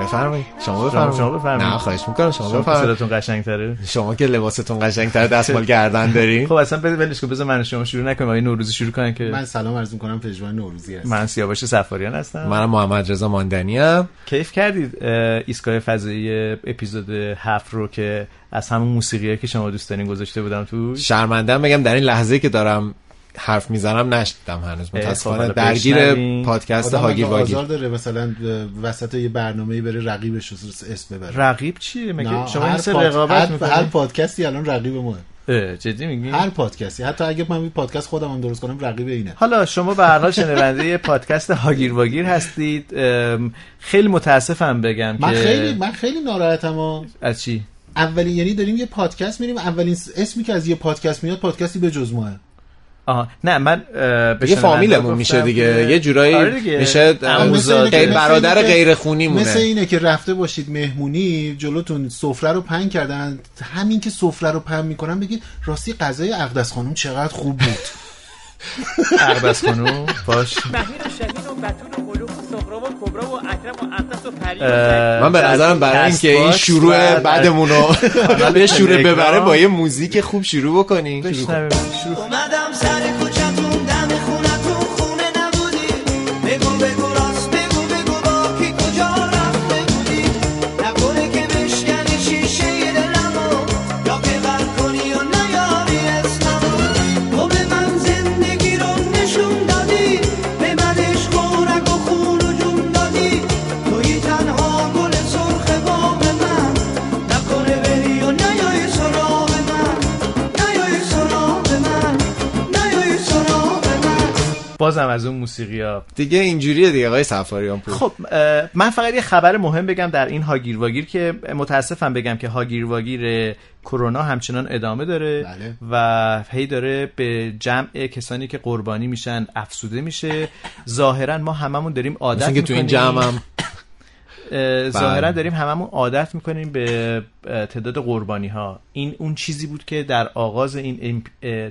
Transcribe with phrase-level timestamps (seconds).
[0.00, 0.46] بفرمایید.
[0.66, 1.16] شما بفرمایید.
[1.16, 1.72] شما بفرمایید.
[1.72, 2.30] نه خواهش می‌کنم.
[2.30, 2.84] شما بفرمایید.
[2.84, 6.46] صداتون قشنگتره شما که لباستون قشنگتره دستمال گردن دارین.
[6.46, 8.28] خب اصلا بده ولش کن بذار من شما شروع نکنیم.
[8.28, 11.10] آقای نوروزی شروع کنن که من سلام عرض می‌کنم پژمان نوروزی هستم.
[11.10, 12.46] من سیاوش سفاریان هستم.
[12.46, 14.08] منم محمد رضا ماندنی ام.
[14.26, 19.90] کیف کردید اه، ایستگاه فضایی اپیزود هفت رو که از همون موسیقیه که شما دوست
[19.90, 22.94] دارین گذاشته بودم تو شرمندم بگم در این لحظه که دارم
[23.38, 24.88] حرف می‌زنم نشدم هنوز.
[24.90, 26.42] خب، متاسفانه حالا درگیر.
[26.44, 28.34] پادکست هاگیر اگه واگیر آزار داره مثلا
[28.82, 30.56] وسط یه برنامه بره رقیبش رو
[30.92, 31.36] اسم ببره.
[31.36, 35.18] رقیب چیه؟ مگه شما هر مثل پاد- رقابت هر, هر پادکستی الان رقیب ماه
[35.78, 37.02] جدی میگی؟ هر پادکستی.
[37.02, 39.32] حتی اگه من این پادکست خودم هم درست کنم رقیب اینه.
[39.36, 42.90] حالا شما به هر حال شنونده پادکست هاگیر واگیر هستید.
[43.78, 47.04] خیلی متاسفم بگم من که خیلی من خیلی ناراحتم ها.
[47.20, 47.62] از چی؟
[47.96, 51.90] اولین یعنی داریم یه پادکست میریم اولین اسمی که از یه پادکست میاد پادکستی به
[51.90, 52.30] جز ماه.
[53.08, 53.28] آها.
[53.44, 55.90] نه من به شنونده فامیلمون میشه دیگه.
[55.90, 56.78] یه جورایی آره دیگه.
[56.78, 62.52] میشه برادر اینه که- غیر خونی مونه مثل اینه که رفته باشید مهمونی جلوتون سفره
[62.52, 63.38] رو پهن کردن
[63.74, 67.78] همین که سفره رو پهن می‌کنن بگید راستی غذای اقدس خانم چقدر خوب بود.
[69.28, 70.54] اقدس خانوم باش.
[70.72, 74.26] بهیر و شهین و بتول و ملوک و سغرا و کبرا و اکرم و اقدس
[74.26, 74.60] و پری
[75.22, 77.96] من به نظرم برای اینکه این شروع بعدمون رو
[78.54, 79.02] به شروع.
[79.02, 81.24] ببره با یه موزیک خوب شروع بکنیم.
[81.26, 82.97] اومدم سر
[114.88, 118.12] بازم از اون موسیقی ها دیگه اینجوریه دیگه آقای سفاریان پور خب
[118.74, 122.84] من فقط یه خبر مهم بگم در این هاگیر واگیر که متاسفم بگم که هاگیر
[122.84, 123.54] واگیر
[123.84, 125.74] کرونا همچنان ادامه داره بله.
[125.90, 130.48] و هی داره به جمع کسانی که قربانی میشن افسوده میشه
[130.88, 133.42] ظاهرا ما هممون داریم عادت که تو این می‌کنیم.
[134.90, 135.32] ظاهرا بله.
[135.32, 140.76] داریم هممون عادت می‌کنیم به تعداد قربانی ها این اون چیزی بود که در آغاز
[140.76, 141.24] این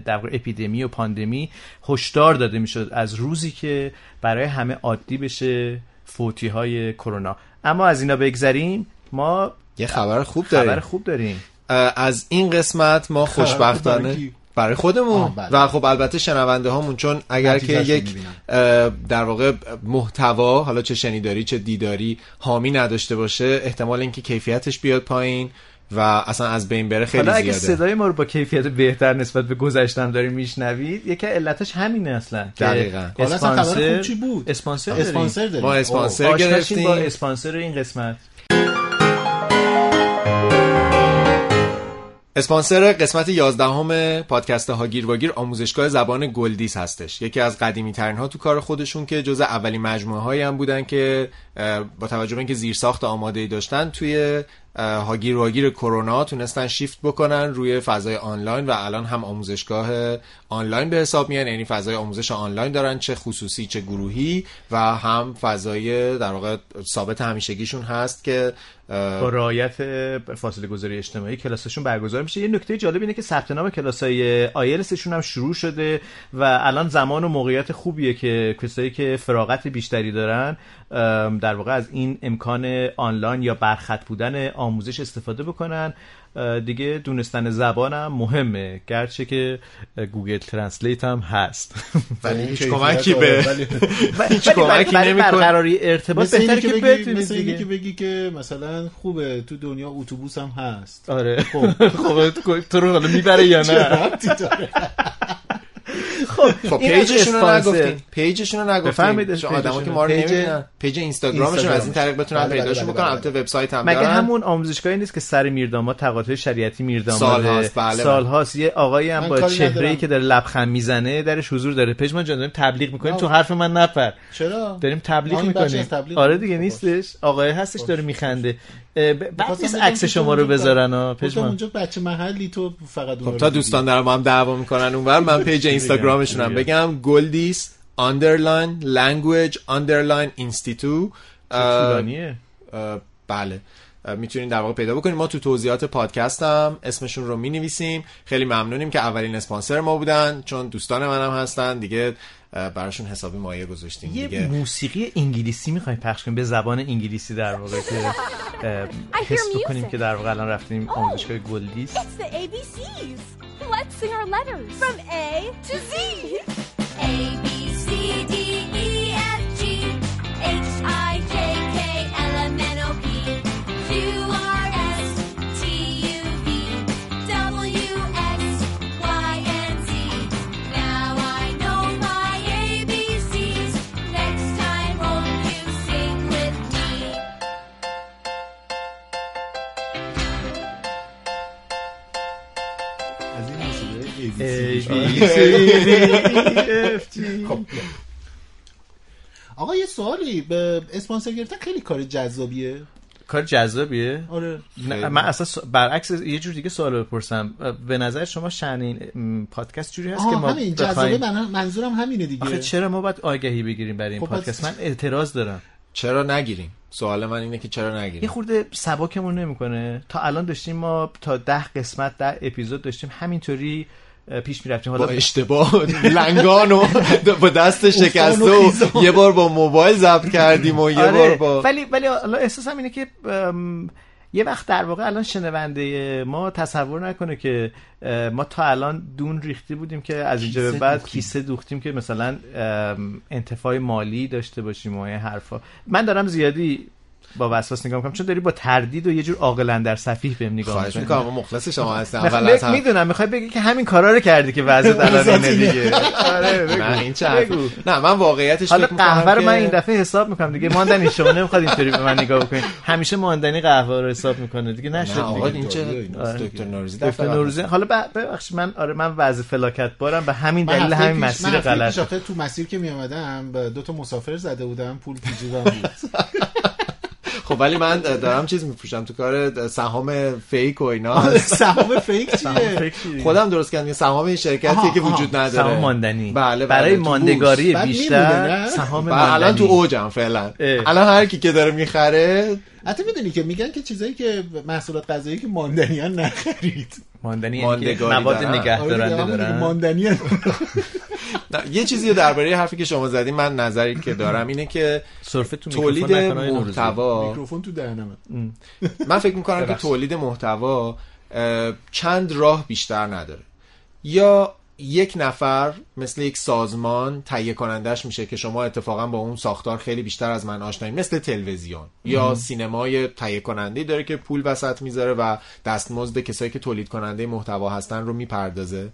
[0.06, 1.50] در اپیدمی و پاندمی
[1.90, 7.36] هشدار داده می‌شد از روزی که برای همه عادی بشه فوتی های کرونا.
[7.64, 10.80] اما از اینا بگذریم ما یه خبر خوب خبر داریم.
[10.80, 11.44] خوب داریم.
[11.96, 15.47] از این قسمت ما خبر خوشبختانه برای خودمون بله.
[15.51, 18.16] و خب البته شنونده هامون چون اگر که یک
[19.09, 19.53] در واقع
[19.84, 25.50] محتوا حالا چه شنیداری چه دیداری حامی نداشته باشه احتمال اینکه کیفیتش بیاد پایین
[25.91, 29.13] و اصلا از بین بره خیلی حالا اگه زیاده صدای ما رو با کیفیت بهتر
[29.13, 33.09] نسبت به گذشتم داریم میشنوید یکی علتش همینه اصلا دقیقاً.
[33.18, 35.06] حالا اصلا خبر اسپانسر خوب چی بود؟ اسپانسر داریم.
[35.06, 38.16] اسپانسر داریم ما اسپانسر گرفتیم با اسپانسر این قسمت
[42.38, 47.22] اسپانسر قسمت 11 همه پادکست هاگیر واگیر آموزشگاه زبان گلدیس هستش.
[47.22, 50.84] یکی از قدیمی ترین ها تو کار خودشون که جز اولین مجموعه هایی هم بودن
[50.84, 51.30] که
[52.00, 54.44] با توجه به اینکه زیرساخت آماده ای داشتن توی
[54.78, 60.18] هاگیر واگیر کرونا تونستن شیفت بکنن روی فضای آنلاین و الان هم آموزشگاه
[60.50, 65.34] آنلاین به حساب میان یعنی فضای آموزش آنلاین دارن چه خصوصی چه گروهی و هم
[65.34, 66.58] فضای در واقع
[66.94, 68.53] ثابت همیشگیشون هست که
[68.90, 69.74] با رعایت
[70.36, 72.42] فاصله گذاری اجتماعی کلاسشون برگزار میشه.
[72.42, 76.01] یه نکته جالب اینه که ثبت نام کلاسای آیلسشون هم شروع شده
[76.33, 80.57] و الان زمان و موقعیت خوبیه که کسایی که فراغت بیشتری دارن
[81.39, 85.94] در واقع از این امکان آنلاین یا برخط بودن آموزش استفاده بکنن.
[86.66, 89.60] دیگه دونستن زبانم مهمه گرچه که
[90.12, 91.75] Google Translate هم هست
[92.24, 93.68] ولی هیچ کمکی آره، به ولی-
[94.36, 94.92] هیچ کمکی.
[95.13, 97.57] برقراری ارتباط بهتره که بگی بدونید مثل اینه دیگه.
[97.57, 102.92] که بگی که مثلا خوبه تو دنیا اتوبوس هم هست آره خب خب تو رو
[102.92, 104.10] حالا می‌بره یا نه؟
[106.38, 107.50] خب خب پیجشون رو.
[107.50, 109.92] نگفتیم پیجشون رو نگفتیم بفرمایید چون آدما که.
[109.92, 113.06] ما رو پیج- پیج اینستاگرامشون از این طریق بتونن بله، بله، پیداشون بله، بکنن.
[113.06, 118.04] البته وبسایت هم مگه همون آموزشگاهی نیست که سر میرداماد تقاطع شریعتی میرداماد سالهاست، بله،
[118.04, 118.56] سالهاست.
[118.56, 119.95] یه آقایی هم با چهره.
[119.95, 121.94] که داره لبخند می‌زنه درش حضور داره.
[121.94, 123.16] پژمان جان داریم تبلیغ می‌کنیم.
[123.16, 124.12] تو حرف من نپر.
[124.34, 125.88] چرا؟ داریم تبلیغ ما می‌کنیم.
[126.16, 126.38] آره.
[126.38, 127.13] دیگه نیستش.
[127.22, 128.56] آقای هستش داره میخنده.
[129.38, 133.38] بعد نیست عکس شما رو بذارن ها گفتم پژمان اونجا بچه محلی تو فقط خب
[133.38, 137.01] تا دوستان دارن با هم دعوا می‌کنن اونور من پیج اینستاگرامشون هم بگم.
[137.01, 137.71] گلدیس
[138.01, 141.12] underline language underline institute
[141.51, 142.35] اه، طولانیه؟
[142.74, 143.62] اه، بله.
[144.06, 148.03] اه، می‌تونین در واقع پیدا بکنید ما تو توضیحات پادکست هم اسمشون رو می نویسیم
[148.25, 151.79] خیلی ممنونیم که اولین اسپانسر ما بودن چون دوستان من هم هستن.
[151.79, 152.13] دیگه
[152.52, 157.56] براشون حسابی مایه گذاشتیم یه دیگه موسیقی انگلیسی می‌خوایم پخش کنیم به زبان انگلیسی در
[157.56, 158.12] واقع که
[159.30, 159.86] حس بکنیم.
[159.90, 163.22] که در واقع الان رفتیم آموزشگاه گلدیس It's the ABCs.
[163.76, 164.72] Let's sing our letters.
[164.82, 164.96] From
[165.28, 165.94] A to Z.
[167.12, 167.14] A,
[167.44, 167.48] B,
[167.84, 167.88] C,
[168.32, 168.34] D,
[168.86, 168.88] E,
[169.38, 169.62] F, G,
[170.62, 170.72] H,
[171.10, 171.36] I, J,
[171.76, 171.78] K,
[172.32, 173.06] L, M, N, O, P,
[173.88, 173.90] Q,
[174.47, 174.47] R,
[194.39, 194.88] A, ABC.
[194.89, 195.38] B, C,
[195.86, 195.89] D,
[196.57, 197.48] E, F, G.
[197.48, 197.60] خب.
[199.56, 200.42] آقا یه سوالی.
[200.42, 202.81] به اسپانسر گرفتن خیلی کار جذابیه.
[203.28, 204.60] کار جذابیه؟ آره.
[204.88, 207.54] نه من اصلا س- برعکس یه جور دیگه سوال بپرسم.
[207.88, 211.18] به نظر شما شأن این پادکست جوری هست که ما همین جذابه.
[211.18, 212.44] من- منظورم همینه دیگه.
[212.44, 215.62] آخه چرا ما باید آگهی بگیریم برای این خب پادکست؟ من اعتراض دارم.
[215.94, 220.04] چرا نگیریم؟ سوال من اینه که چرا یه نگیریم خورده سباکمون نمی‌کنه.
[220.10, 223.10] تا الان داشتیم ما تا ده قسمت ده اپیزود داشتیم.
[223.19, 223.88] همینطوری
[224.44, 226.83] پیش می‌رفتیم با حالا اشتباه لنگان و
[227.41, 231.62] با دست شکسته و یه بار با موبایل ضبط کردیم و یه بار آره با
[231.62, 233.07] ولی ولی احساسم اینه که
[234.33, 237.71] یه وقت در واقع الان شنونده ما تصور نکنه که
[238.33, 241.12] ما تا الان دون ریختی بودیم که از اینجا به بعد دوختیم.
[241.12, 242.38] کیسه دوختیم که مثلا
[243.31, 245.62] انتفاع مالی داشته باشیم و این حرفا.
[245.88, 246.88] من دارم زیادی
[247.35, 248.12] با وسواس نگاه می‌کنم.
[248.12, 251.18] چون داری با تردید و یه جور عاقلن در صفیح بهم نگاه خواهش می‌کنی.
[251.18, 254.19] می‌کنم ما مخلص شما هستم اول از همه می‌دونم می‌خوای بگی که همین کارا رو
[254.19, 255.95] کردی که وضعیت الان اینه دیگه.
[256.35, 256.75] آره.
[256.79, 257.47] نه این چه.
[257.85, 260.69] نه من واقعیتش حالا می‌کنم قهوه رو من این دفعه حساب می‌کنم دیگه.
[260.69, 264.89] ماندنی شما نمی‌خواد اینطوری به من نگاه بکنید همیشه ماندنی قهوه رو حساب می‌کنه دیگه.
[264.89, 265.59] نشد نه آقا دیگه.
[265.59, 266.38] این چه آره.
[266.38, 267.62] دکتر نوروزی دکتر دفعه نوروزی.
[267.62, 267.85] حالا
[268.15, 270.25] ببخشید من آره من وضع فلاکت بارم.
[270.25, 273.81] به همین من دلیل همین مسیر من غلط تو مسیر که می اومدم به دو
[273.81, 275.89] تا مسافر زده بودم پول تو جیبم بود.
[277.48, 282.92] خب ولی من دارم چیز میفروشم تو کار سهام فیک و اینا سهام فیک چیه؟
[283.24, 285.02] خودم درست کردم سهام این شرکتیه آها، که.
[285.02, 289.06] وجود نداره سهام ماندنی بله برای بله، تو ماندگاری بیشتر؟ سهام.
[289.06, 290.54] بله، الان تو ماندنی اوجم فعلا.
[290.60, 295.38] الان هر کی که داره می‌خره حتی می‌دونی که میگن که چیزایی که محصولات غذایی
[295.38, 298.60] که ماندنی ها نخرید ماندنی یعنی مواد دارن.
[298.60, 300.16] نگه آره دارن ماندنی ها.
[301.51, 305.57] نه، یه چیزی درباره حرفی که شما زدین من نظری که دارم اینه که سرفه
[305.57, 306.12] تو تولید.
[306.12, 308.16] محتوا میکروفون تو دهنمه
[309.07, 309.74] من فکر می‌کنم که.
[309.74, 310.98] تولید محتوا
[311.92, 313.42] چند راه بیشتر نداره
[314.04, 319.77] یا یک نفر مثل یک سازمان تهیه کنندش میشه که شما اتفاقا با اون ساختار
[319.77, 324.81] خیلی بیشتر از من آشنایی مثل تلویزیون یا سینمای تهیه کننده داره که پول وسط
[324.81, 328.89] می‌ذاره و دستمزد کسایی که تولید کننده محتوا هستن رو می‌پردازه.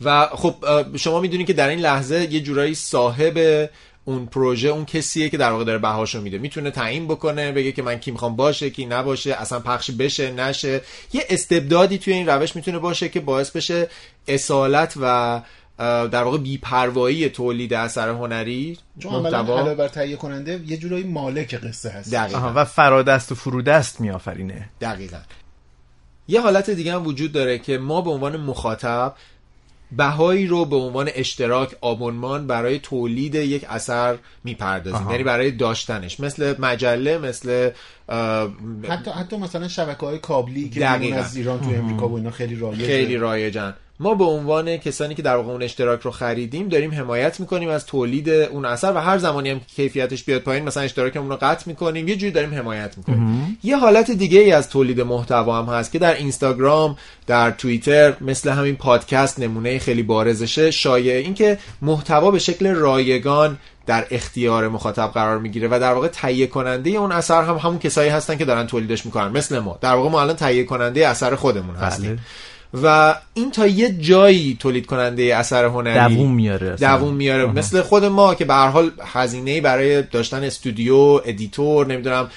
[0.00, 0.54] و خب
[0.96, 3.70] شما می‌دونید که در این لحظه یه جورایی صاحب
[4.04, 6.38] اون پروژه اون کسیه که در واقع داره بهاشو میده.
[6.38, 10.80] می‌تونه تعیین بکنه بگه که من کی می‌خوام باشه کی نباشه اصلا پخش بشه نشه.
[11.12, 13.88] یه استبدادی توی این روش می‌تونه باشه که باعث بشه
[14.28, 15.42] اصالت و
[15.78, 18.78] در واقع بیپروایی تولید اثر هنری.
[18.98, 22.14] چون علاوه بر تهیه کننده یه جورایی مالک قصه هست.
[22.14, 24.68] آها، دقیقا و فرادست و فرودست میآفرینه.
[24.80, 25.18] دقیقا.
[26.28, 29.14] یه حالت دیگه هم وجود داره که ما به عنوان مخاطب
[29.96, 36.20] بهایی رو به عنوان اشتراک آبونمان برای تولید یک اثر می‌پردازیم یعنی برای داشتنش.
[36.20, 37.70] مثل مجله مثل
[38.88, 42.86] حتی حتی مثلا شبکه های کابلی که از ایران تو امریکا و اینا خیلی رایجه.
[42.86, 43.74] خیلی رایجن.
[44.02, 47.86] ما به عنوان کسانی که در واقع اون اشتراک رو خریدیم داریم حمایت می‌کنیم از
[47.86, 51.64] تولید اون اثر و هر زمانی هم که کیفیتش بیاد پایین مثلا اشتراکمون رو قطع
[51.66, 53.58] می‌کنیم یه جوری داریم حمایت می‌کنیم.
[53.62, 58.50] یه حالت دیگه ای از تولید محتوا هم هست که در اینستاگرام در توییتر مثل
[58.50, 65.10] همین پادکست نمونه خیلی بارزشه شایع این که محتوا به شکل رایگان در اختیار مخاطب
[65.14, 68.66] قرار می‌گیره و در واقع تهیه کننده اون اثر هم همون کسایی هستن که دارن
[68.66, 69.78] تولیدش می‌کنن مثل ما.
[69.80, 72.18] در واقع ما الان تهیه کننده اثر خودمون هستیم.
[72.82, 76.96] و این تا یه جایی تولید کننده اثر هنری دووم میاره اصلا.
[76.96, 77.46] دووم میاره.
[77.46, 82.30] مثل خود ما که به هر حال هزینه برای داشتن استودیو editor نمی‌دونم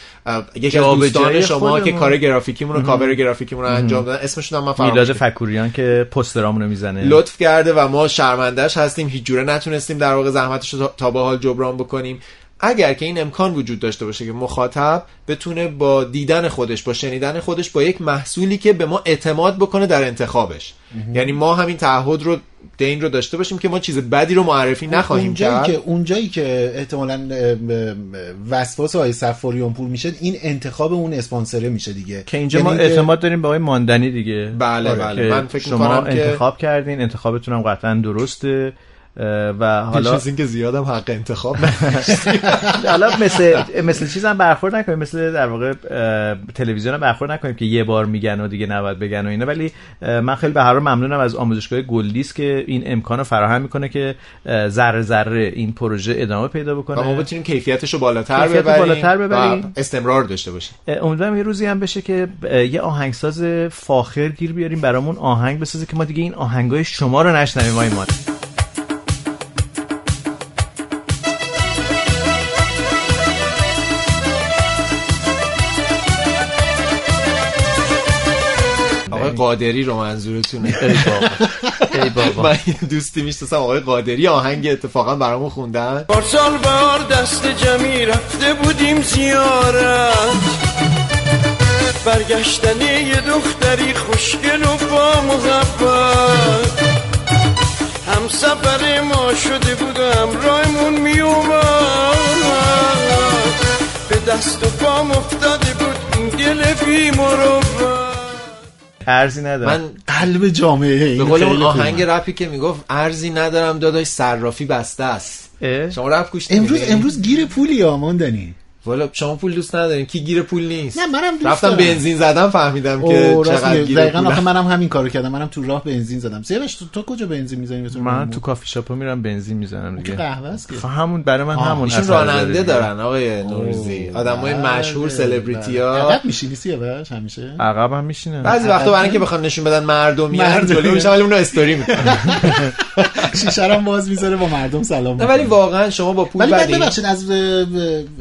[0.56, 1.92] یکی از دوستان شما که.
[1.92, 5.14] کار گرافیکیمون و کاور گرافیکمون رو انجام دادن اسمشون هم من فراموش میلاد.
[5.14, 7.04] فکوریان که پسترامونو می‌زنه.
[7.04, 9.08] لطف کرده و ما شرمندهش هستیم.
[9.08, 12.20] هیچ جوره نتونستیم در واقع زحمتش رو تا به حال جبران بکنیم.
[12.66, 17.40] اگر که این امکان وجود داشته باشه که مخاطب بتونه با دیدن خودش با شنیدن
[17.40, 20.74] خودش با یک محصولی که به ما اعتماد بکنه در انتخابش.
[21.14, 22.38] یعنی ما همین تعهد رو
[22.78, 25.66] دین رو داشته باشیم که ما چیز بدی رو معرفی نخواهیم اونجایی کرد.
[25.66, 27.20] که اونجایی که احتمالاً
[28.50, 32.24] وسواس های سفاریان پور میشه این انتخاب اون اسپانسره میشه دیگه.
[32.26, 34.52] که اینجا یعنی ما اعتماد داریم به آقای ماندنی دیگه.
[34.60, 35.30] بله، آره، بله.
[35.30, 38.74] من فکر شما می‌کنم که- انتخاب کردین انتخابتون هم قطعا درسته.
[39.18, 41.58] و حالا حالا اینکه زیادم حق انتخاب
[42.92, 45.74] حالا مثل مثل چیز هم برخورد نکنیم مثل در واقع
[46.56, 49.46] تلویزیون هم برخورد نکنیم که یه بار میگن و دیگه نباید بگن و اینا.
[49.46, 53.90] ولی من خیلی به هر ممنونم از آموزشگاه گلدیس که این امکان رو فراهم می‌کنه
[53.90, 54.16] که
[54.68, 57.02] ذره ذره این پروژه ادامه پیدا بکنه.
[57.02, 59.74] و ما بتونیم کیفیتش رو بالاتر کیفیت ببریم بالاتر ببریم.
[59.78, 60.76] استمرار داشته باشیم.
[60.88, 62.28] امیدوارم یه روزی هم بشه که
[62.72, 67.36] یه آهنگساز فاخر گیر بیاریم برامون آهنگ بسازه که ما دیگه این آهنگای شما رو
[67.36, 67.90] نشنویم آقای
[79.44, 80.78] قادری رو منظورتونه.
[80.82, 81.28] ای بابا.
[82.04, 82.44] ای بابا.
[82.44, 82.58] من
[82.90, 84.28] دوستی می‌شناسم آقای قادری.
[84.28, 86.06] آهنگ اتفاقا برامون خوندن.
[86.08, 90.14] پارسال بهار دست جمعی رفته بودیم زیارت.
[92.06, 96.82] برگشتنی یه دختری خوشگل و با محبت.
[98.08, 102.14] هم سفر ما شده بود و همراهمون می اومد
[104.10, 107.12] به دست و پام افتاده بود این گل بی
[109.08, 112.02] ارزی ندارم من قلب جامعه این به قول اون آهنگ.
[112.02, 115.50] رپی که می‌گفت ارزی ندارم داداش صرافی بسته است؟
[115.96, 118.54] شما رپ گوش امروز؟ امروز گیر پولی ها ماندنی
[118.86, 120.06] والا شما پول دوست ندارین.
[120.06, 121.00] کی گیر پول نیست.
[121.00, 121.78] نه، منم دوست رفتم دارم.
[121.78, 123.84] بنزین زدم فهمیدم که چقدر.
[123.84, 125.32] گیر دقیقا آخه منم همین کارو کردم.
[125.32, 126.44] منم تو راه بنزین زدم.
[126.44, 130.18] سیاوش تو, تو کجا بنزین می‌زنی من تو کافی شاپ میرم بنزین می‌زنم که دیگه.
[130.18, 130.76] قهوه است که.
[130.76, 132.64] خب همون برای من همون ایشون داره راننده.
[132.64, 134.10] دارن آقای نورزی.
[134.14, 135.84] آدمای بله، مشهور سلبریتی بله.
[135.84, 139.84] ها عقب میشینی سیاوش همیشه؟ عقب هم میشینم بعضی وقتا برای اینکه بخوان نشون بدن
[139.84, 140.38] مردمی.
[140.38, 142.18] جلو میشن ولی اونو استوری می‌کنن.
[143.42, 147.26] شیشه باز می‌ذاره با مردم سلام ولی واقعا شما با پول ولی ببخشید از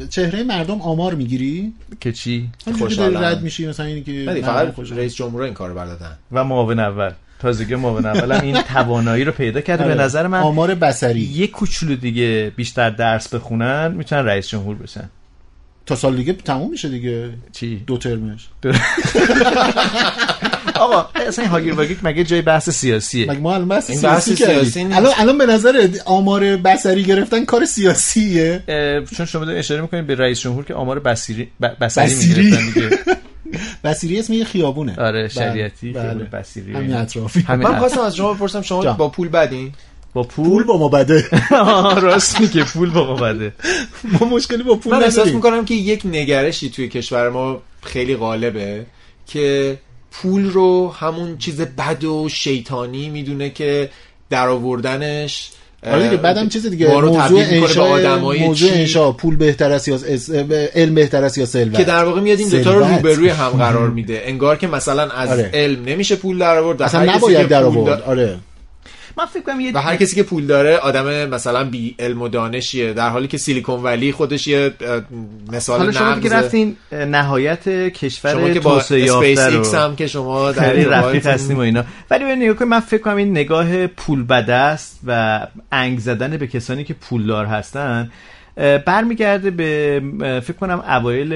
[0.09, 3.23] چهره مردم آمار می‌گیری؟ که چی؟ خوشحالم.
[3.23, 4.99] رد میشی مثلا اینی که ولی فقط خوشحال.
[4.99, 6.17] رئیس جمهور این کارو بلدن.
[6.31, 7.11] و معاون اول.
[7.39, 8.41] تازگی معاون اولم.
[8.41, 9.83] این توانایی رو پیدا کرده.
[9.83, 10.01] به آره.
[10.03, 11.19] نظر من آمار بصری.
[11.19, 15.09] یه کوچولو دیگه بیشتر درس بخونن می‌تونن رئیس جمهور بشن.
[15.85, 17.29] تا سال دیگه تموم میشه دیگه.
[17.51, 18.47] چی؟ دو ترمش.
[20.75, 24.35] آقا اصلا این هاگیر واگیر مگه جای بحث سیاسیه؟ مگه ما الان بحث این سیاسی.
[24.35, 24.97] سیاسی نیست.
[24.97, 28.63] الان الان به نظر آمار بصری گرفتن کار سیاسیه.
[29.17, 31.49] چون شما اشاره می‌کنید به رئیس جمهور که آمار ب- بصری
[31.81, 32.43] بصیری.
[32.43, 32.89] می‌گرفتن دیگه.
[33.83, 34.95] بصیری اسم یه خیابونه.
[34.97, 36.01] آره بله، شریعتی بله.
[36.03, 37.41] خیابون بصیری همین اطرافی.
[37.41, 38.93] همین من خواستم از شما بپرسم شما.
[38.93, 39.71] با پول بدین.
[40.13, 41.25] با پول؟ پول با ما بده.
[42.01, 43.53] راست میگه پول با ما بده.
[44.19, 48.85] ما مشکلی با پول من احساس می‌کنم که یک نگرشی توی کشور ما خیلی غالبه
[49.27, 49.77] که
[50.11, 53.89] پول رو همون چیز بد و شیطانی می‌دونه که
[54.29, 55.49] در آوردنش
[55.87, 59.99] آره دیگه بعدم چیز دیگه موضوع انشاء موضوع انشاء پول بهتر است یا
[60.75, 62.85] علم بهتر است یا ثروت که در واقع میاد این دوتا رو.
[62.85, 64.21] روبروی هم قرار میده.
[64.25, 65.51] انگار که مثلا از آره.
[65.53, 68.37] علم نمیشه پول در آورد اصلا نباید در آورد آره.
[69.17, 72.27] من فکر کنم یه و هر کسی که پول داره آدم مثلا بی علم و
[72.27, 72.93] دانشیه.
[72.93, 74.73] در حالی که سیلیکون ولی خودش یه
[75.51, 76.45] مثال حالا شما دیگه نقضه.
[76.45, 79.79] رفتین نهایت شما کشور که با توسعه اسپیس یافته ایکس رو.
[79.79, 81.83] هم که شما در رفیق هستیم و اینا.
[82.11, 85.39] ولی ببین نگاه من فکر کنم این نگاه پول بده است و
[85.71, 88.11] انگ زدن به کسانی که پولدار هستن
[88.55, 90.01] برمیگرده به
[90.43, 91.33] فکر کنم اوایل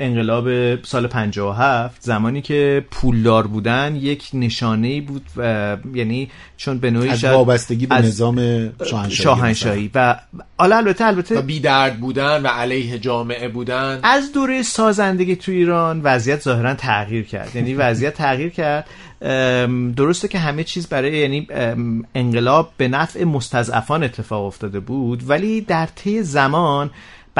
[0.00, 6.90] انقلاب سال 57 زمانی که پولدار بودن یک نشانه ای بود و یعنی چون به
[6.90, 8.36] نوعی از وابستگی به از نظام
[8.84, 10.16] شاهنشاهی شاهنشاهی و
[10.58, 14.00] حالا البته و البته بی درد بودن و علیه جامعه بودن.
[14.02, 17.56] از دوره سازندگی تو ایران وضعیت ظاهرا تغییر کرد.
[17.56, 18.86] یعنی وضعیت تغییر کرد.
[19.96, 21.46] درسته که همه چیز برای یعنی
[22.14, 26.90] انقلاب به نفع مستضعفان اتفاق افتاده بود ولی در طی زمان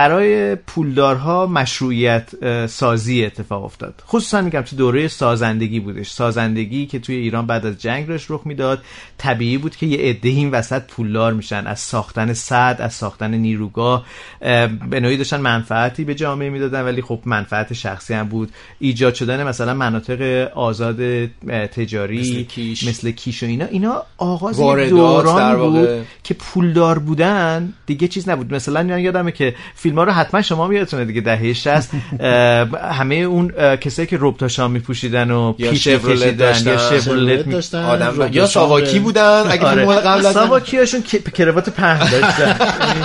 [0.01, 2.31] برای پولدارها مشروعیت
[2.67, 4.03] سازی اتفاق افتاد.
[4.09, 6.11] خصوصا میگم تو دوره سازندگی بودش.
[6.11, 8.83] سازندگی که توی ایران بعد از جنگ داشت رخ می‌داد
[9.19, 11.67] طبیعی بود که یه عده این وسط پولدار میشن.
[11.67, 14.07] از ساختن صد از ساختن نیروگاه
[14.43, 18.51] اه، به نوعی داشتن منفعتی به جامعه می‌دادن ولی خب منفعت شخصی هم بود.
[18.79, 21.27] ایجاد شدن مثلا مناطق آزاد
[21.67, 22.89] تجاری مثل کیش.
[22.89, 23.65] مثل کیش و اینا.
[23.65, 26.07] اینا آغاز دوران بود.
[26.25, 28.55] که پولدار بودن دیگه چیز نبود.
[28.55, 29.55] مثلا یادمه که
[29.91, 34.49] فیلم ها رو حتما شما یادتونه دیگه دهه 60 اه، همه اون کسایی که ربطا
[34.49, 36.71] شام میپوشیدن و یا پیش داشتن.
[36.71, 37.85] یا می- داشتن.
[37.85, 39.87] آدم یا ساواکی بودن اگه آره.
[39.87, 42.57] قبل از ساواکیاشون که- کراوات پهن داشتن.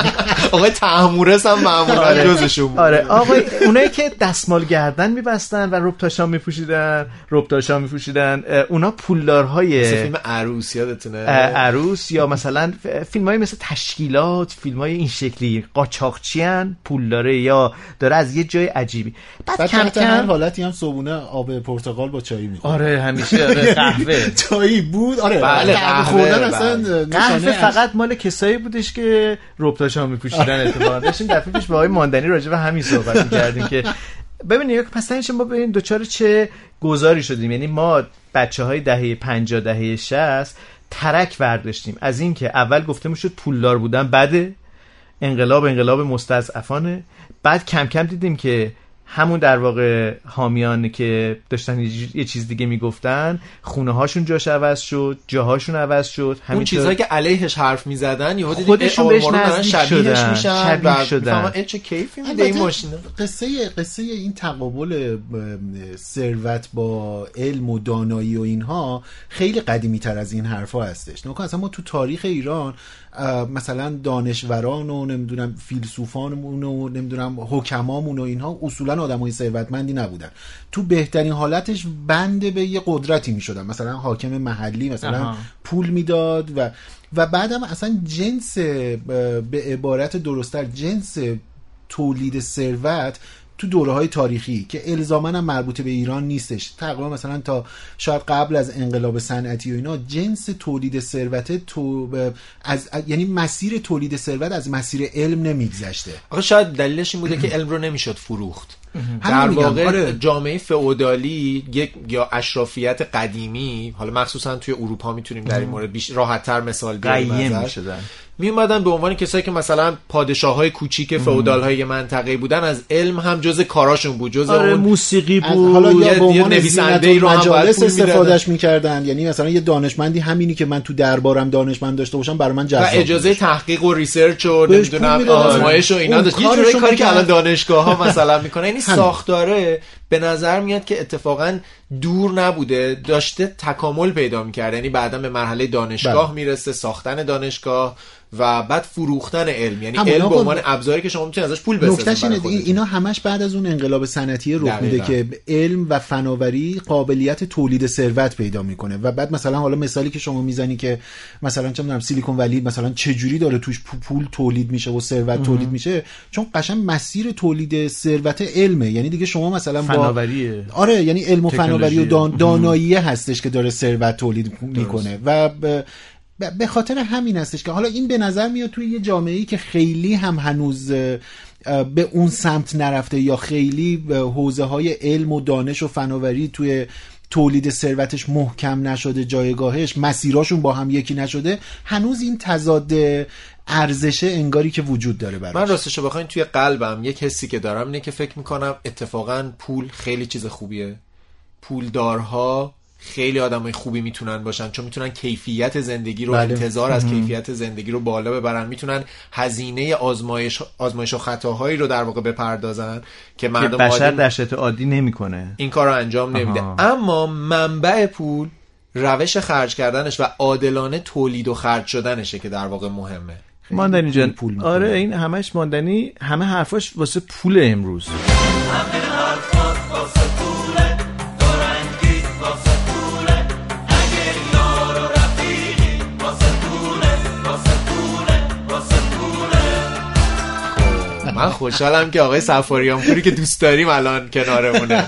[0.51, 2.23] آقای تحمورس هم معمولا آره.
[2.23, 2.79] جزشون بود.
[2.79, 3.05] آره.
[3.09, 10.17] آقای اونایی که دستمال گردن میبستن و ربطاشام میپوشیدن ربطاشام میپوشیدن اونا پولدارهای مثل فیلم
[10.25, 12.73] عروس یادتونه؟ عروس یا مثلا
[13.11, 16.64] فیلم های مثل تشکیلات فیلم های این شکلی قاچاقچیان.
[16.85, 19.15] پول داره یا داره از یه جای عجیبی.
[19.45, 23.01] بعد, بعد کم تحت هر کم حالتی هم صبونه آب پرتقال با چایی می‌خورد آره
[23.01, 24.31] همیشه آره قهوه.
[24.35, 26.47] چایی بود آره بله، قهوه خوردن بله.
[26.47, 31.87] اصلا قهوه فقط مال کسایی بودش که ربطاشا میپوشیدن اتفاقا داشتیم دفعه پیش با آقای
[31.87, 33.83] ماندنی راجع به همین صحبت می‌کردیم که
[34.49, 36.49] ببینید یک پس ما ببین دوچار چه
[36.81, 37.51] گذاری شدیم.
[37.51, 38.03] یعنی ما
[38.33, 40.57] بچه های دهه 50 دهه 60
[40.91, 44.55] ترک برداشتیم از اینکه اول گفته می‌شد پولدار بودن بده
[45.21, 47.03] انقلاب انقلاب مستضعفانه
[47.43, 48.71] بعد کم کم دیدیم که
[49.07, 51.79] همون در واقع حامیان که داشتن
[52.13, 56.95] یه چیز- دیگه می‌گفتن خونه هاشون جاش عوض شد جاهاشون عوض شد اون همینطور- چیزهایی
[56.95, 60.29] که علیهش حرف می‌زدن یهو خودشون بهش نزدیک شدن.
[60.29, 61.33] میشن شبیه شدن.
[61.33, 65.17] اه، چه کیفی میده این ماشین قصه قصه این تقابل
[65.97, 71.43] ثروت با علم و دانایی و اینها خیلی قدیمی تر از این حرفها هستش نکن
[71.43, 72.73] اصلا ما تو تاریخ ایران
[73.53, 80.29] مثلا دانشوران و نمی‌دونم فیلسوفانمون و نمی‌دونم حکمامون و اینها اصولا آدمای ثروتمندی نبودن
[80.71, 85.37] تو بهترین حالتش بنده به یه قدرتی می‌شدن مثلا حاکم محلی مثلا آها.
[85.63, 86.71] پول می‌داد و
[87.13, 91.17] و بعدم اصلا جنس به عبارت درستتر جنس
[91.89, 93.19] تولید ثروت
[93.57, 96.69] تو دوره های تاریخی که الزاما مربوط به ایران نیستش.
[96.77, 97.65] تقریبا مثلا تا
[97.97, 102.09] شاید قبل از انقلاب صنعتی و اینا جنس تولید ثروت تو
[102.63, 106.11] از- یعنی مسیر تولید ثروت از مسیر علم نمیگذشته.
[106.29, 108.77] آخه شاید دلیلش این بوده که علم رو نمی‌شد فروخت.
[109.29, 110.15] در واقع آره.
[110.19, 116.09] جامعه فئودالی یک یا اشرافیت قدیمی حالا مخصوصا توی اروپا می‌تونیم در این مورد بیش
[116.09, 117.65] راحتتر مثال بیاریم
[118.37, 122.81] می اومدن به عنوان کسایی که مثلا پادشاه های کوچیک فئودال های منطقه بودن از
[122.89, 126.53] علم هم جز کاراشون بود جز آره اون موسیقی از بود حالا یا به عنوان
[126.53, 127.83] نویسنده زینت رو هم مجالس.
[127.83, 132.53] استفادهش می‌کردن یعنی مثلا یه دانشمندی همینی که من تو دربارم دانشمند داشته باشم برای
[132.53, 133.39] من و جذاب اجازه بودش.
[133.39, 135.29] تحقیق و research و نمی‌دونم.
[135.29, 137.11] آزمایش و اینا داشت یه جورایی کاری که.
[137.11, 138.81] الان دانشگاه ها مثلا می‌کنه یعنی.
[138.85, 141.59] ساختاره به نظر میاد که اتفاقا
[142.01, 144.73] دور نبوده داشته تکامل پیدا می‌کرد.
[144.73, 146.35] یعنی بعدا به مرحله دانشگاه بله.
[146.35, 147.95] می‌رسه ساختن دانشگاه.
[148.39, 149.83] و بعد فروختن علم.
[149.83, 152.45] یعنی علم به عنوان ابزاری که شما می‌تونید ازش پول بسازید.
[152.45, 154.99] اینا همش بعد از اون انقلاب صنعتی رخ میده.
[154.99, 158.97] که علم و فناوری قابلیت تولید ثروت پیدا می‌کنه.
[158.97, 160.99] و بعد مثلا حالا مثالی که شما می‌زنی که
[161.41, 164.99] مثلا چه می‌دونم سیلیکون ولی مثلا چه جوری داره توش پو- پول تولید میشه و
[164.99, 168.91] ثروت تولید میشه؟ چون قشنگ مسیر تولید ثروت علمه.
[168.91, 172.05] یعنی دیگه شما مثلا با فناوریه آره یعنی علم و فناوری و.
[172.05, 172.35] دان...
[172.37, 175.19] دانایی هستش که داره ثروت تولید می‌کنه.
[175.25, 175.83] و ب...
[176.39, 179.57] به خاطر همین هستش که حالا این به نظر میاد توی یه جامعه ای که
[179.57, 180.91] خیلی هم هنوز
[181.95, 186.85] به اون سمت نرفته یا خیلی حوزه های علم و دانش و فناوری توی
[187.29, 192.91] تولید ثروتش محکم نشده جایگاهش مسیراشون با هم یکی نشده هنوز این تضاد
[193.67, 195.55] ارزشه انگاری که وجود داره براش.
[195.55, 199.87] من راستشو بخواین توی قلبم یک حسی که دارم اینه که فکر می‌کنم اتفاقا پول
[199.87, 200.95] خیلی چیز خوبیه.
[201.61, 202.73] پولدارها
[203.05, 206.41] خیلی آدمای خوبی می‌تونن باشن چون می‌تونن کیفیت زندگی رو بله.
[206.41, 212.03] انتظار از کیفیت زندگی رو بالا ببرن می‌تونن هزینه آزمایش آزمایش و خطاهایی رو در
[212.03, 213.01] واقع بپردازن
[213.37, 216.75] که که مردم بشر عادی در شرایط عادی nemiکنه این کار رو انجام نمیده آها.
[216.79, 218.49] اما منبع پول
[218.95, 223.35] روش خرج کردنش و عادلانه تولید و خرج شدنشه که در واقع مهمه
[223.71, 224.69] ماندنی جان پول می‌کنه.
[224.69, 228.07] آره این همش ماندنی همه حرفاش واسه پول امروز
[241.35, 245.05] من خوشحالم که آقای سفاریان پوری که دوست داریم الان کنارمونه.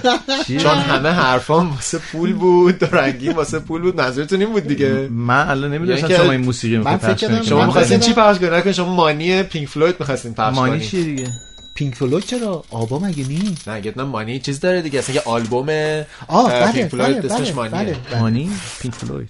[0.47, 5.49] چون همه حرفام واسه پول بود رنگی واسه پول بود منظورتون این بود دیگه؟ من
[5.49, 7.43] الان نمی‌دونستم یعنی که شما این موسیقی می‌خواید پخش کنید.
[7.43, 10.89] شما می‌خواستین چی پخش کنید؟ نکنه شما Money Pink Floyd می‌خواستین پخش Money کنید.
[10.89, 11.27] چیه دیگه؟
[11.75, 15.69] Pink Floyd چرا؟ ABBA مگه نی نه get money چیز داره دیگه اصلا یه آلبوم
[16.27, 18.19] آه اه، بله Pink Floyd بله اسمش بله بله.
[18.19, 18.51] Money
[18.81, 19.29] Pink Floyd.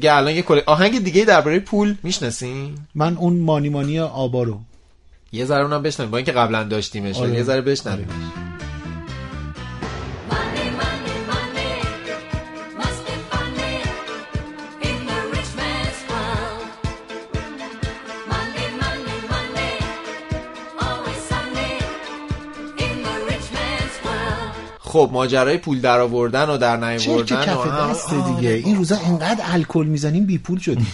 [0.00, 4.60] دیگه الان یه کل آهنگ دیگه درباره پول می‌شناسین؟ من اون مانی مانی آبا رو.
[5.32, 7.34] یه ذره اونم بشنویم با اینکه قبلا داشتیمش آره.
[7.34, 8.08] یه ذره بشنویم.
[24.90, 28.50] خب ماجرای پول در آوردن و در نیاوردن کف هم- دست دیگه.
[28.50, 30.86] این روزا انقدر الکل می‌زنیم بی پول شدیم.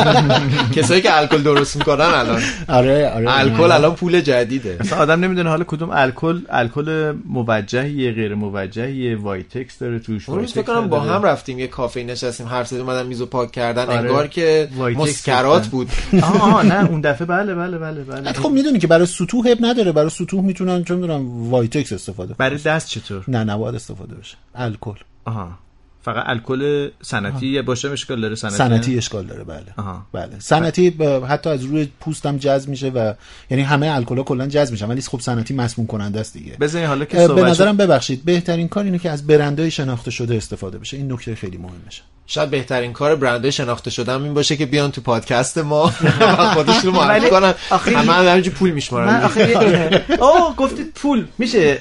[0.76, 2.42] کسایی که الکل درست می‌کنن الان.
[2.68, 3.38] آره آره.
[3.38, 4.76] الکل الان پول جدیده.
[4.80, 10.52] اصلا آدم نمی‌دونه حالا کدوم الکل الکل موجهیه غیر موجهیه وایتکس داره توش اون روز
[10.52, 11.00] فکر وایتکس کنم با.
[11.00, 13.94] هم رفتیم یه کافه نشستیم هر سه اومدن میزو پاک کردن آره.
[13.98, 15.66] انگار که وایتکس مسکرات.
[15.66, 15.88] بود.
[16.22, 18.32] آه آه، نه اون دفعه بله بله بله بله.
[18.32, 22.88] خب می‌دونی که برای سطوح نداره برای سطوح می‌تونن چون می‌دونم وایتکس استفاده برای دست
[22.88, 24.36] چطور؟ نه نباید استفاده بشه.
[24.54, 24.98] الکل.
[25.24, 25.58] آها.
[26.02, 29.64] فقط الکل صنعتی باشه اشکال داره صنعتی؟ سنتی اشکال داره بله.
[29.76, 30.06] آها.
[30.12, 30.30] بله.
[30.38, 33.14] سنتی ب- حتی از روی پوست هم جذب میشه و
[33.50, 36.56] یعنی همه الکل کلا جذب میشن ولی خب سنتی مسموم کننده است دیگه.
[36.60, 40.78] بزنین حالا که به نظرم ببخشید بهترین کار اینه که از برندهای شناخته شده استفاده
[40.78, 40.96] بشه.
[40.96, 45.00] این نکته خیلی مهمشه شاید بهترین کار برندهای شناخته شدن این باشه که بیان تو
[45.00, 45.84] پادکست ما.
[46.20, 49.40] و خودشون رو معرفی کنن همه هم همینجور پول من میشمارن آخه
[50.24, 51.24] اوه گفتید پول.
[51.38, 51.78] میشه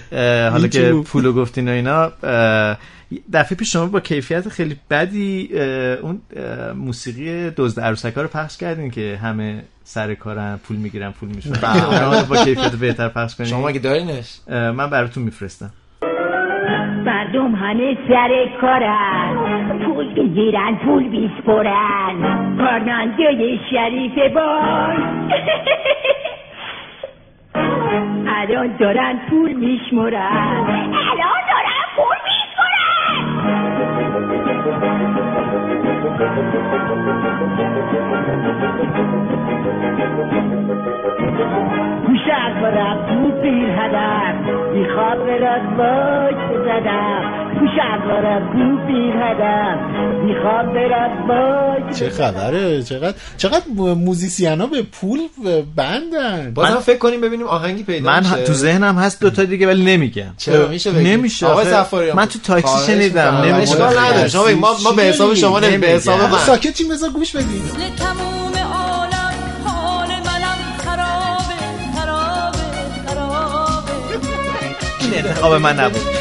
[0.51, 0.91] حالا که.
[0.91, 2.11] پولو گفتین و اینا
[3.33, 5.49] دفعه پیش شما با کیفیت خیلی بدی
[6.01, 6.21] اون
[6.75, 12.23] موسیقی دزد عروسکا رو پخش کردین که همه سر کارن پول می‌گیرن پول میشن بله.
[12.29, 13.49] با کیفیت بهتر پخش کنین.
[13.49, 15.69] شما مگه دارینش؟ من براتون میفرستم.
[17.05, 18.29] مردم همه سر
[18.61, 19.79] کارن.
[19.85, 22.17] پول بگیرن پول بیسپرن
[22.57, 24.97] کارمندای شریف بار
[28.41, 30.93] الان دارن پول میشمرن.
[30.93, 32.40] الان دارن پول میشمرن
[36.35, 36.80] Thank you.
[42.07, 42.53] گوش از
[43.07, 44.35] بود بیر هدف.
[44.73, 47.23] می‌خواد برد وای بزدم.
[47.59, 48.01] گوش از
[48.53, 49.79] بود بیر هدف.
[50.23, 55.19] می‌خواد برد وای چه خبره؟ چقدر چقدر موزیسینا به پول
[55.75, 56.51] بندن.
[56.53, 58.43] بازم فکر کنیم ببینیم آهنگی پیدا من میشه.
[58.43, 60.33] تو ذهنم هست دوتا دیگه ولی نمیگم.
[60.37, 61.47] چرا؟ میشه بگی؟ نمیشه.
[61.47, 63.41] آقای سفاریان من تو تاکسی شنیدم.
[63.45, 63.77] نمیشه.
[64.53, 66.21] ما ما به حساب شما نمی به حساب.
[66.21, 66.37] من.
[66.37, 67.70] ساکت چی بذار گوش بدیم.
[67.71, 69.33] مثل تموم عالم
[69.65, 71.57] حال منم خرابه
[71.95, 72.57] خرابه
[73.07, 73.93] خرابه.
[74.99, 76.20] این انتخاب من نبود.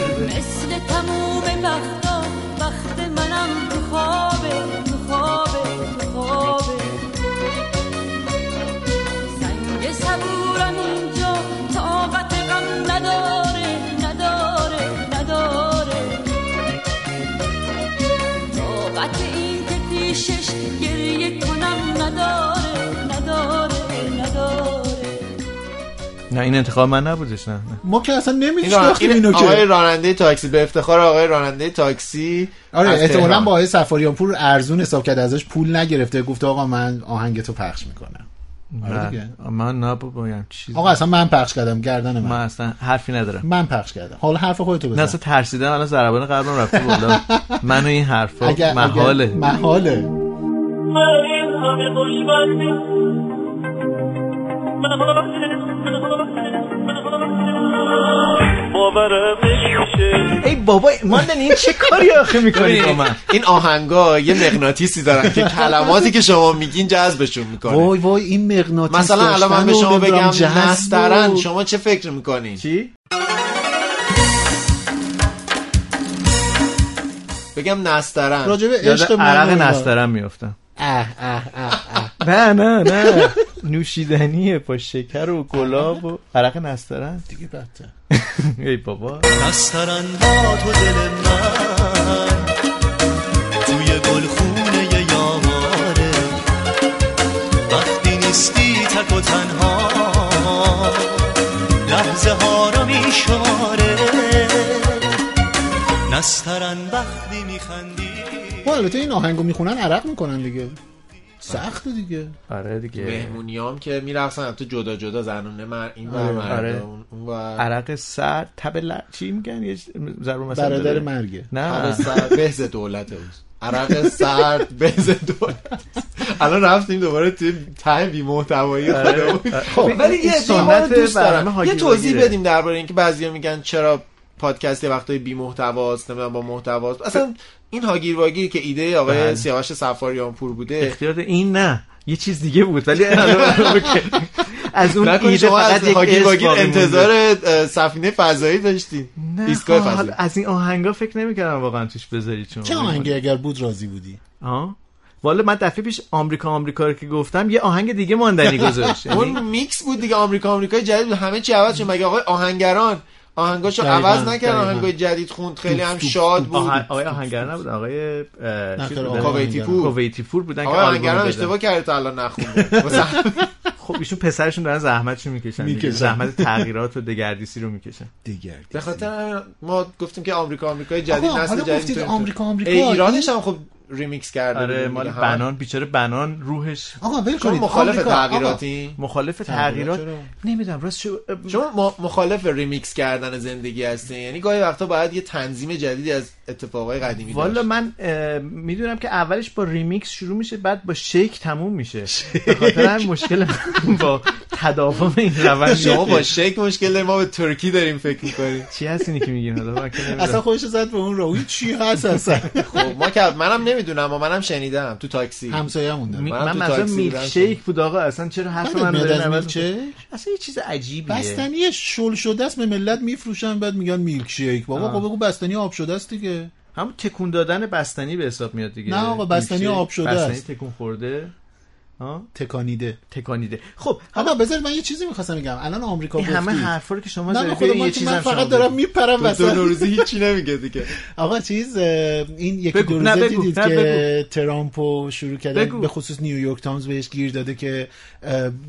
[26.32, 27.60] نه این انتخاب من نبودش نه, نه.
[27.84, 31.70] ما که اصلا این نمیشناختیم این اینو آقای که راننده تاکسی به افتخار آقای راننده
[31.70, 33.40] تاکسی آره احتمالا.
[33.40, 37.52] با آقای سفاریان پور ارزون حساب کرده ازش پول نگرفته گفته آقا من آهنگ تو
[37.52, 38.26] پخش می‌کنم.
[38.88, 39.22] آره دیگه.
[39.44, 39.50] نه.
[39.50, 42.20] من نه بابا چیز آقا اصلا من پخش کردم گردن من.
[42.30, 43.40] من اصلا حرفی ندارم.
[43.44, 44.16] من پخش کردم.
[44.20, 47.20] حالا حرف خودتو نه بزن اصلا ترسیدم الان ضربان قلبم رفته بالا.
[47.62, 49.24] من و این حرفا اگر محاله.
[49.24, 50.08] اگر- محاله
[60.44, 65.32] ای بابا ماندن این چه کاری آخه می‌کنی با من؟ این آهنگا یه مغناطیسی دارن
[65.32, 67.72] که کلماتی که شما میگین جذبشون می‌کنه.
[67.72, 70.30] وای وای این مغناطیس مثلا الان من به شما بگم
[70.70, 72.92] نسترن شما چه فکر می‌کنین؟ چی؟
[77.56, 78.44] بگم نسترن.
[78.44, 79.62] راجع به یاد عشق من عرق.
[79.62, 80.56] نسترم میافتم.
[80.78, 82.12] اه اه اه اه.
[82.26, 83.28] نه نه نه.
[83.64, 87.22] نوشیدنیه با شکر و گلاب و عرق نسترن.
[87.28, 87.88] دیگه بدتر.
[88.58, 89.20] ای بابا.
[89.48, 92.46] نسترن با تو دل من.
[93.66, 96.10] توی گلخونه یاره
[97.72, 99.90] وقتی نیستی تک و تنها.
[103.10, 104.46] اشاره
[106.12, 108.08] نسترن وقتی میخندی.
[108.64, 110.68] خب البته این آهنگو می‌خونن عرق می‌کنن دیگه.
[111.40, 116.32] سخته دیگه آره دیگه مهمونیام که می‌رفتن تو جدا جدا زنونه من این آره.
[116.32, 116.82] مرد آره.
[117.10, 117.30] اون.
[117.58, 118.98] عرق سرد تب ل...
[119.12, 119.76] چی میگن یه
[120.22, 125.82] ضرب مثلا برادر داره؟ مرگه نه سرد بهز دولت اوست عرق سرد بهز دولت
[126.40, 129.32] الان رفتیم دوباره توی ته بی محتوایی آره.
[129.32, 132.24] خودمون خب ولی یه سنت دوست برنامه دارم یه توضیح.
[132.24, 134.02] بدیم درباره اینکه بعضیا میگن چرا
[134.38, 137.34] پادکست یه وقتای بی محتواست نمی‌دونم با محتواست اصلا
[137.70, 139.34] این هاگیر واگیر که ایده آقای بله.
[139.34, 140.86] سیاوش سفاریان پور بوده.
[140.86, 141.82] اختیار این نه.
[142.06, 143.04] یه چیز دیگه بود ولی.
[144.72, 146.48] از اون ایده شما فقط از یک هاگیر.
[146.48, 147.34] انتظار
[147.66, 149.08] سفینه فضایی داشتین.
[149.36, 150.10] نه ایستگاه خب، فضایی.
[150.18, 154.18] از این آهنگا فکر نمی‌کردم واقعا توش بذارید چون چه آهنگی اگر بود راضی بودی؟
[154.42, 154.76] ها
[155.22, 159.42] والا من دفعه پیش آمریکا آمریکا رو که گفتم یه آهنگ دیگه ماندنی گذاشت اون
[159.42, 161.16] میکس بود دیگه آمریکا آمریکای جدید بود.
[161.16, 161.90] همه چی عوض شد.
[161.90, 163.02] مگه آقای آهنگران
[163.40, 164.54] آهنگاشو عوض نکرد.
[164.54, 166.44] آهنگای جدید خوند خیلی هم شاد.
[166.44, 168.24] بود آهن- آقای آهنگر نبود آقای
[169.22, 169.64] کویتی آهنگر.
[169.64, 171.18] پور کویتی پور بودن که دادن.
[171.18, 173.02] اشتباه کرده تا الان نخونده واسه
[173.78, 175.64] خب ایشون پسرشون دارن زحمتشو می‌کشن.
[175.64, 175.90] می‌کشن.
[175.90, 181.30] زحمت تغییرات و دگردیسی رو می‌کشن دیگر به خاطر ما گفتیم که آمریکا آمریکای جدید
[181.30, 182.70] نسل جدید آمریکا، آمریکا.
[182.70, 183.56] ای، ایرانش هم خب
[183.90, 185.10] ریمیکس کرده آره مال.
[185.10, 186.94] بنان بیچاره بنان روحش.
[187.00, 187.60] آقا ول کنید.
[187.60, 188.94] مخالف تغییراتی.
[188.98, 190.00] مخالف تغییرات؟
[190.44, 191.16] نمی‌دونم راست شو
[191.48, 197.00] شما مخالف ریمیکس کردن زندگی هستین یعنی گاهی وقتا باید یه تنظیم جدیدی از اتفاقای
[197.00, 197.66] قدیمی والا داشت.
[197.68, 197.92] من
[198.40, 202.04] می‌دونم که اولش با ریمیکس شروع میشه بعد با shake تموم میشه.
[202.46, 203.44] به خاطر مشکل
[204.00, 204.22] با
[204.60, 208.66] تداوم این روند شما با shake مشکل داریم، ما به ترکی داریم فکر می‌کنیم.
[208.78, 210.20] چی که میگین حالا؟ من که نمی‌دونم.
[210.20, 214.18] اصلا خودش زد به اون راهی چی هست اصلا؟ خب ما که منم نمی‌دونم اما
[214.18, 215.48] منم شنیدم تو تاکسی.
[215.48, 217.26] همسایه‌مون من تاکسی milk.
[217.26, 219.44] شیک بود آقا اصلا چرا حرف من میاد داره
[220.12, 221.16] اصلا یه چیز عجیبیه.
[221.16, 224.66] بستنی شل شده است به ملت میفروشن بعد میگن milk shake.
[224.66, 224.92] بابا.
[224.92, 226.50] خب بگو بستنی آب شده است دیگه.
[226.76, 228.90] همون تکون دادن بستنی به حساب میاد دیگه.
[228.90, 230.50] نه آقا، بستنی آب شده بستنی است.
[230.50, 231.26] تکون خورده.
[232.34, 232.98] تکانیده.
[233.10, 233.60] تکانیده.
[233.76, 235.56] خب آقا بذار من یه چیزی می‌خواستم بگم.
[235.60, 236.52] الان آمریکا این همه.
[236.52, 238.72] حرفا رو که شما نه زدید من خودم یه من, چیز من فقط دارم.
[238.72, 240.84] میپرم دو وسط نوروزی هیچی نمیگه دیگه.
[241.16, 242.98] آقا چیز این یکی بگو.
[242.98, 243.28] دو روزه.
[243.28, 245.78] دیدید نه، که ترامپو شروع بگو.
[245.78, 247.88] به خصوص نیویورک تایمز بهش گیر داده که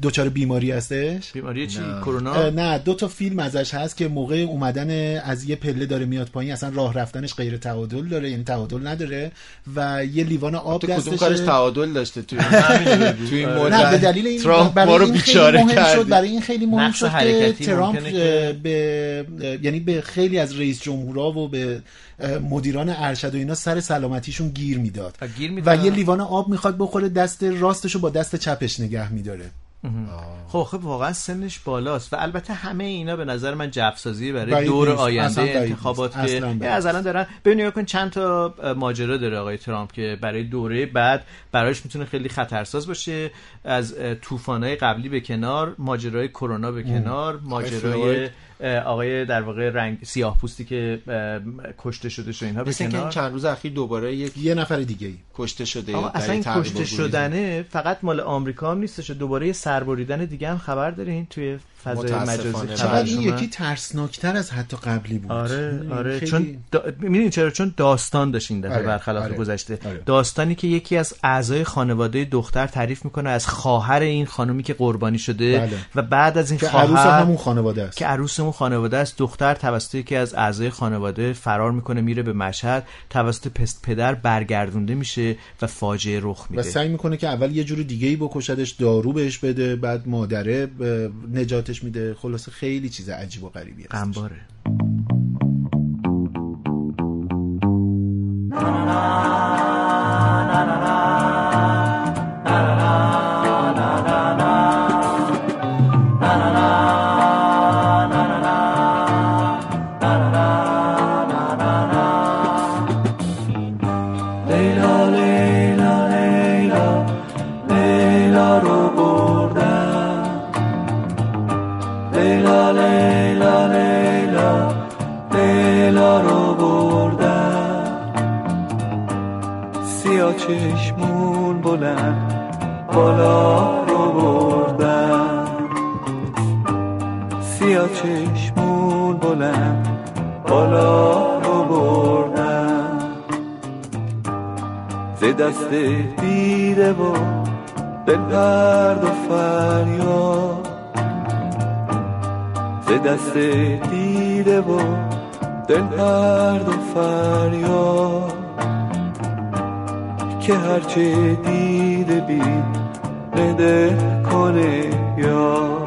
[0.02, 1.32] دچار بیماری هستش.
[1.32, 5.86] بیماری چی؟ کرونا؟ نه دو تا فیلم ازش هست که موقع اومدن از یه پله
[5.86, 6.54] داره میاد پایین.
[6.54, 9.32] اصلا راه رفتنش غیر تعادل داره یعنی تعادل نداره.
[9.76, 11.17] و یه لیوان آب دستشه.
[11.17, 12.39] کارش تعادل داشته توی
[13.29, 15.65] توی این نه به مدت دلیل این ترامپ برای ما رو بیچاره.
[15.95, 18.01] شد برای این خیلی مهم شد که ترامپ
[18.63, 19.25] به
[19.62, 21.81] یعنی به خیلی از رئیس جمهورها و به
[22.49, 25.86] مدیران ارشد و اینا سر سلامتیشون گیر می‌داد گیر و می‌دادن.
[25.86, 29.45] یه لیوان آب می‌خواد بخوره دست راستشو با دست چپش نگه میداره
[30.48, 34.89] خب خب واقعا سنش بالاست و البته همه اینا به نظر من جفسازی برای دور.
[34.89, 36.28] آینده انتخابات.
[36.60, 40.86] که از الان دارن ببینید کن چند تا ماجرا داره آقای ترامپ که برای دوره
[40.86, 43.32] بعد براش می‌تونه خیلی خطرساز باشه.
[43.63, 48.30] از طوفان‌های قبلی به کنار ماجرای کرونا به کنار ماجرای
[48.86, 51.00] آقای در واقع رنگ سیاه پوستی که
[51.78, 54.80] کشته شده شده اینها به اینکه این کنار چند روز اخیر دوباره یک یه نفر
[54.80, 56.86] دیگه ای کشته شده آقا اصلا این کشته.
[56.86, 62.12] شدنه فقط مال آمریکا هم نیستش دوباره یه سربریدن دیگه هم خبر دارین توی فضای.
[62.13, 66.84] مجازی چقدر این؟ یکی ترسناکتر از حتی قبلی بود آره خیلی- آره خیلی- چون دا...
[67.00, 70.02] می‌دونین چرا چون داستان داشت این دفعه آره، برخلاف آره، گذشته آره.
[70.06, 75.19] داستانی که یکی از اعضای خانواده دختر تعریف می‌کنه از خواهر این خانومی که قربانی
[75.19, 75.78] شده بله.
[75.95, 79.18] و بعد از این که خواهر عروس همون خانواده است که عروس اون خانواده است
[79.18, 84.96] دختر توسط یکی از اعضای خانواده فرار می‌کنه میره به مشهد توسط پست پدر برگردونده
[84.96, 88.72] میشه و فاجعه رخ و میده سعی می‌کنه که اول یه جور دیگه ای بکشدش
[88.72, 90.70] دارو بهش بده بعد مادره
[91.34, 94.42] نجاتش میده خلاصه خیلی چیز عجیب و غریبی است غمباره
[100.62, 101.01] لیلا
[130.34, 132.34] چشمون بلند
[132.94, 135.48] بالا رو بردم
[137.41, 139.88] سیاه چشمون بلند
[140.48, 143.00] بالا رو بردم
[145.15, 145.70] ز دست
[146.22, 147.13] دیده و
[148.06, 150.67] دل درد و فریاد.
[152.88, 153.38] ز دست
[153.91, 154.80] دیده و
[155.67, 158.31] دل درد و فریاد.
[160.52, 162.42] که هرچه دیده بی
[163.34, 163.98] بده
[164.32, 165.86] کنه یا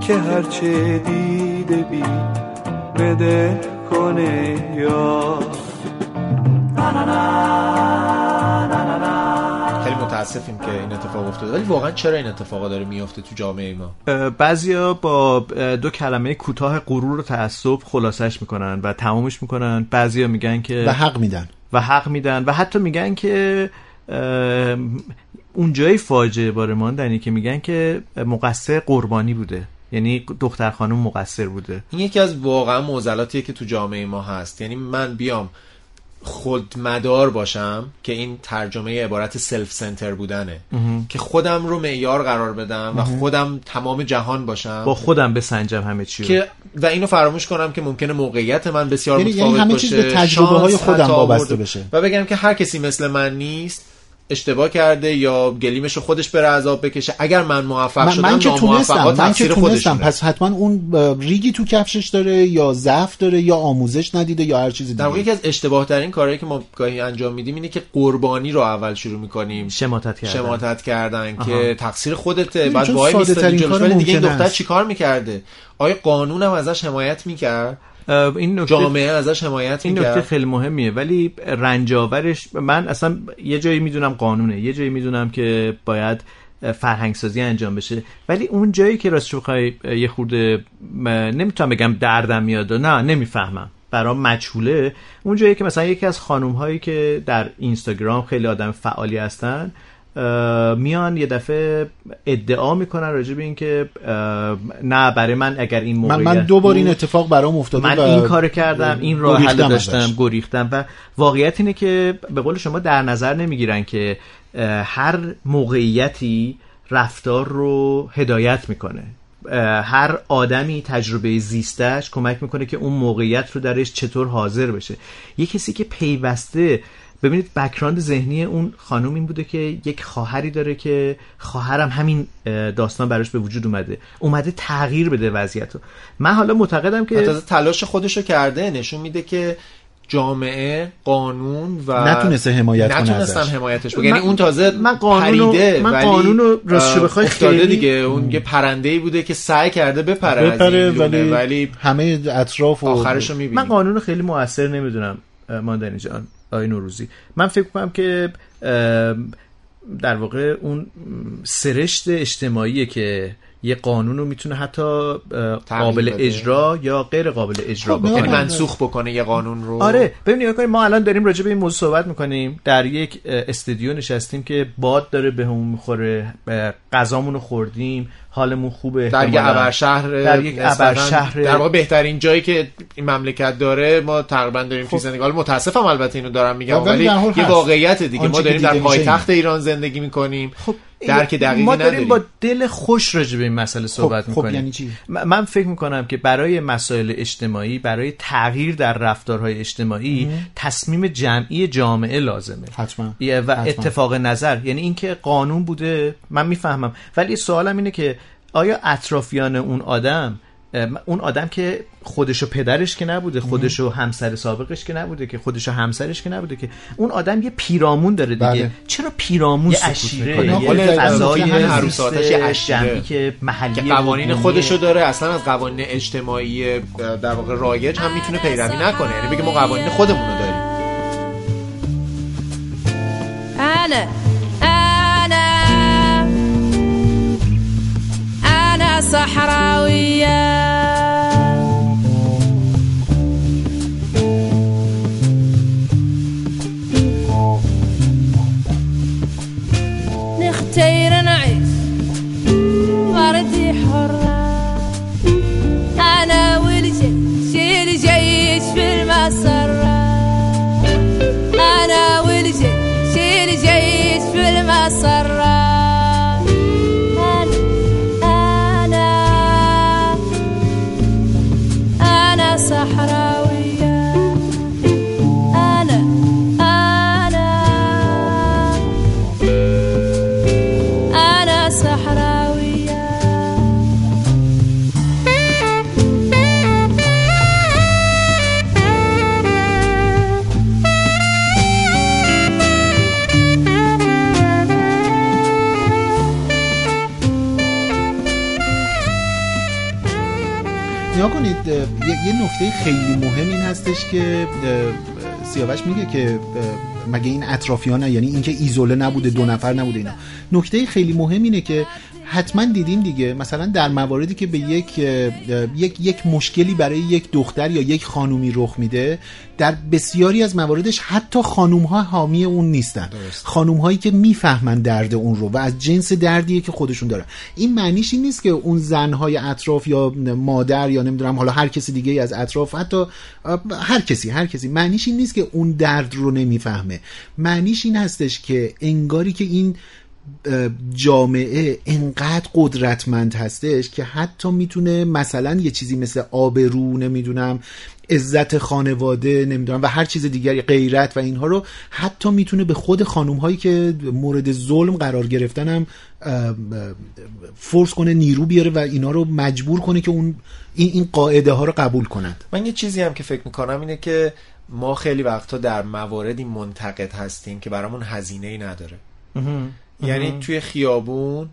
[0.00, 2.02] که هرچه دیده بی
[2.94, 5.38] بده کنه یا
[9.84, 11.52] خیلی متاسفیم که این اتفاق افتاده.
[11.52, 13.90] ولی واقعا چرا این اتفاقا داره میفته تو جامعه ما؟
[14.30, 15.38] بعضیا با
[15.82, 19.86] دو کلمه کوتاه غرور و تعصب خلاصش می‌کنن و تمامش می‌کنن.
[19.90, 21.48] بعضیا میگن که و حق میدن.
[21.72, 22.44] و حق میدن.
[22.44, 23.70] و حتی میگن که
[25.54, 29.68] اونجای فاجعه باره ماندنی که میگن که مقصر قربانی بوده.
[29.92, 31.82] یعنی دختر خانم مقصر بوده.
[31.90, 34.60] این یکی از واقعا معضلاتیه که تو جامعه ما هست.
[34.60, 35.48] یعنی من بیام
[36.22, 40.60] خودمدار باشم که این ترجمه عبارت سلف سنتر بودنه
[41.08, 44.84] که خودم رو معیار قرار بدم و خودم تمام جهان باشم.
[44.84, 46.28] با خودم بسنجم همه چی رو.
[46.28, 49.88] که و اینو فراموش کنم که ممکنه موقعیت من بسیار یعنی- متفاوت یعنی همه باشه
[49.88, 51.56] چیز به تجربه های خودم وابسته.
[51.56, 51.84] بشه.
[51.92, 53.84] و بگم که هر کسی مثل من نیست
[54.30, 57.14] اشتباه کرده یا گلیمش رو خودش بره عذاب بکشه.
[57.18, 59.98] اگر من موفق شدم من که تونستم من که تقصیر تونستم.
[59.98, 64.70] پس حتما اون ریگی تو کفشش داره یا ضعف داره یا آموزش ندیده یا هر
[64.70, 65.32] چیز در واقع دیگه.
[65.32, 68.94] یکی از اشتباه ترین کارهایی که ما گاهی انجام میدیم اینه که قربانی رو اول
[68.94, 69.68] شروع می‌کنیم.
[69.68, 70.32] شماتت کردن.
[70.32, 71.44] شماتت کردن آها.
[71.44, 72.68] که تقصیر خودته.
[72.68, 74.48] بعد وای میستادی ولی دیگه این دختر.
[74.48, 75.42] چیکار می‌کرده؟
[75.78, 77.78] آیا قانون هم ازش حمایت می‌کرد؟
[78.08, 80.90] این نکته جامعه ازش حمایت این نکته خیلی مهمیه.
[80.90, 84.60] ولی رنجاورش من اصلا یه جایی می‌دونم قانونه.
[84.60, 86.20] یه جایی می‌دونم که باید
[86.74, 88.02] فرهنگ سازی انجام بشه.
[88.28, 90.64] ولی اون جایی که راستش بخوای یه خورده
[91.04, 93.70] نمی‌تونم بگم دردم میاد و نه نمی‌فهمم.
[93.90, 94.94] برام مجهوله.
[95.22, 99.72] اون جایی که مثلا یکی از خانوم هایی که در اینستاگرام خیلی آدم فعالی هستن
[100.76, 101.86] میان یه دفعه
[102.26, 103.88] ادعا می‌کنن راجع به اینکه
[104.82, 107.98] نه برای من اگر این من, موقعیت من دو بار این اتفاق برام افتاده من
[107.98, 110.14] این کار کردم این راه حل داشتم ازش.
[110.16, 110.84] گریختم و
[111.18, 114.18] واقعیت اینه که به قول شما در نظر نمی‌گیرن که
[114.84, 116.58] هر موقعیتی
[116.90, 119.02] رفتار رو هدایت می‌کنه
[119.82, 124.94] هر آدمی تجربه زیستش کمک می‌کنه که اون موقعیت رو درش چطور حاضر بشه
[125.38, 126.80] یه کسی که پیوسته
[127.22, 132.26] ببینید بکراند ذهنی اون خانم این بوده که یک خواهری داره که خواهرم همین
[132.76, 133.98] داستان براش به وجود اومده.
[134.18, 135.80] اومده تغییر بده وضعیت رو
[136.18, 139.56] من حالا معتقدم که حتی تلاش خودشو کرده نشون میده که
[140.08, 143.52] جامعه قانون و نتونسته حمایت کنه نتونستن ازش.
[143.52, 147.58] حمایتش بکنه یعنی اون تازه من قانون رو- پریده من قانون رو راستش بخوای افتاده
[147.58, 147.88] خیلی- دیگه.
[147.88, 152.86] اون یه پرنده ای بوده که سعی کرده بپره, بپره ولی, ولی همه اطراف و
[152.86, 155.18] آخرش رو می‌بینیم من قانون رو خیلی موثر نمی‌دونم
[155.62, 156.26] ماندنی جان.
[156.56, 157.08] آقای نوروزی.
[157.36, 158.32] من فکر کنم که
[160.00, 160.86] در واقع اون
[161.44, 165.12] سرشت اجتماعیه که یه قانون رو می‌تونه حتی
[165.68, 166.24] قابل بده.
[166.26, 168.16] اجرا یا غیر قابل اجرا خب، بکنه.
[168.16, 169.82] یعنی منسوخ بکنه یه قانون رو.
[169.82, 170.12] آره.
[170.26, 172.60] ببین نگاه ما الان داریم راجع به این موضوع صحبت می‌کنیم.
[172.64, 178.08] در یک اه، استودیو نشستیم که باد داره بهمون می‌خوره اه، غذامون رو خوردیم.
[178.36, 179.08] حالمون خوبه.
[179.08, 179.50] در احتمالاً.
[179.50, 181.42] ابرشهر در یک ابرشهر.
[181.42, 186.18] در واقع بهترین جایی که این مملکت داره ما تقریبا داریم زندگی حالا متاسفم البته
[186.18, 186.84] اینو دارم میگم.
[186.84, 187.48] ولی یه.
[187.48, 188.28] واقعیت دیگه.
[188.28, 190.52] ما داریم در پایتخت ایران زندگی می‌کنیم.
[190.66, 190.74] خب.
[191.00, 192.08] درک دقیقی ما داریم نداریم.
[192.08, 194.54] با دل خوش راجع به این مسئله صحبت خب می‌کنیم.
[194.54, 201.06] یعنی چی؟ من فکر می‌کنم که برای مسائل اجتماعی برای تغییر در رفتارهای اجتماعی تصمیم
[201.06, 202.66] جمعی جامعه لازمه.
[202.76, 203.62] حتما و حتما.
[203.62, 204.64] اتفاق نظر.
[204.64, 206.92] یعنی اینکه قانون بوده من می‌فهمم.
[207.16, 208.18] ولی سوالم اینه که
[208.52, 210.40] آیا اطرافیان اون آدم
[211.04, 216.22] اون آدم که خودشو پدرش که نبوده خودشو همسر سابقش که نبوده که خودشو همسرش
[216.22, 218.46] که نبوده که اون آدم یه پیرامون داره دیگه.
[218.46, 218.70] بله.
[218.86, 219.78] چرا پیرامون یه
[220.26, 222.78] می‌کنه؟ یه فضای همین زیست عروساتش یه اشیره.
[222.78, 226.80] جمعی که محلی که قوانین و خودشو داره اصلا از قوانین اجتماعی
[227.22, 229.10] در واقع رایج هم می‌تونه پیروی نکنه.
[229.16, 230.76] یعنی بگه ما قوانین خودمون رو داریم.
[233.58, 234.25] أنا
[239.12, 240.36] صحراوية.
[250.40, 251.68] نختير نعيش
[253.14, 254.36] فردي حرة.
[256.00, 259.96] أنا والجيش الجيش في المسرة.
[261.54, 265.15] أنا والجيش الجيش في المسرة.
[302.26, 304.46] یه, نکته خیلی مهم این هستش که
[305.44, 306.38] سیاوش میگه که
[307.12, 310.10] مگه این اطرافیان یعنی اینکه ایزوله نبوده دو نفر نبوده اینا.
[310.52, 311.86] نکته خیلی مهم اینه که
[312.36, 313.34] حتما دیدیم دیگه.
[313.34, 314.98] مثلا در مواردی که به یک
[315.76, 319.18] یک یک مشکلی برای یک دختر یا یک خانومی رخ میده
[319.58, 323.08] در بسیاری از مواردش حتی خانوم ها حامی اون نیستن.
[323.42, 327.24] خانوم هایی که می‌فهمن درد اون رو و از جنس دردیه که خودشون دارن.
[327.56, 331.68] این معنیش این نیست که اون زن های اطراف یا مادر یا نمی‌دونم حالا هر
[331.68, 333.04] کسی دیگه از اطراف حتی
[333.80, 334.68] هر کسی هر کسی.
[334.68, 337.00] معنیش این نیست که اون درد رو نمی‌فهمه.
[337.38, 339.76] معنیش این هستش که انگاری که این
[340.94, 347.58] جامعه انقدر قدرتمند هستش که حتی می‌تونه مثلا یه چیزی مثل آبرو نمی‌دونم
[348.10, 353.02] عزت خانواده نمی‌دونم و هر چیز دیگری غیرت و اینها رو حتی می‌تونه به خود
[353.02, 355.86] خانوم هایی که مورد ظلم قرار گرفتن هم
[357.56, 360.34] فورس کنه نیرو بیاره و اینا رو مجبور کنه که اون
[360.74, 362.44] این, این قاعده ها رو قبول کنند.
[362.52, 364.32] من یه چیزی هم که فکر می‌کنم اینه که
[364.68, 368.98] ما خیلی وقتا در مواردی منتقد هستیم که برامون هزینه ای نداره
[370.02, 371.48] یعنی توی خیابون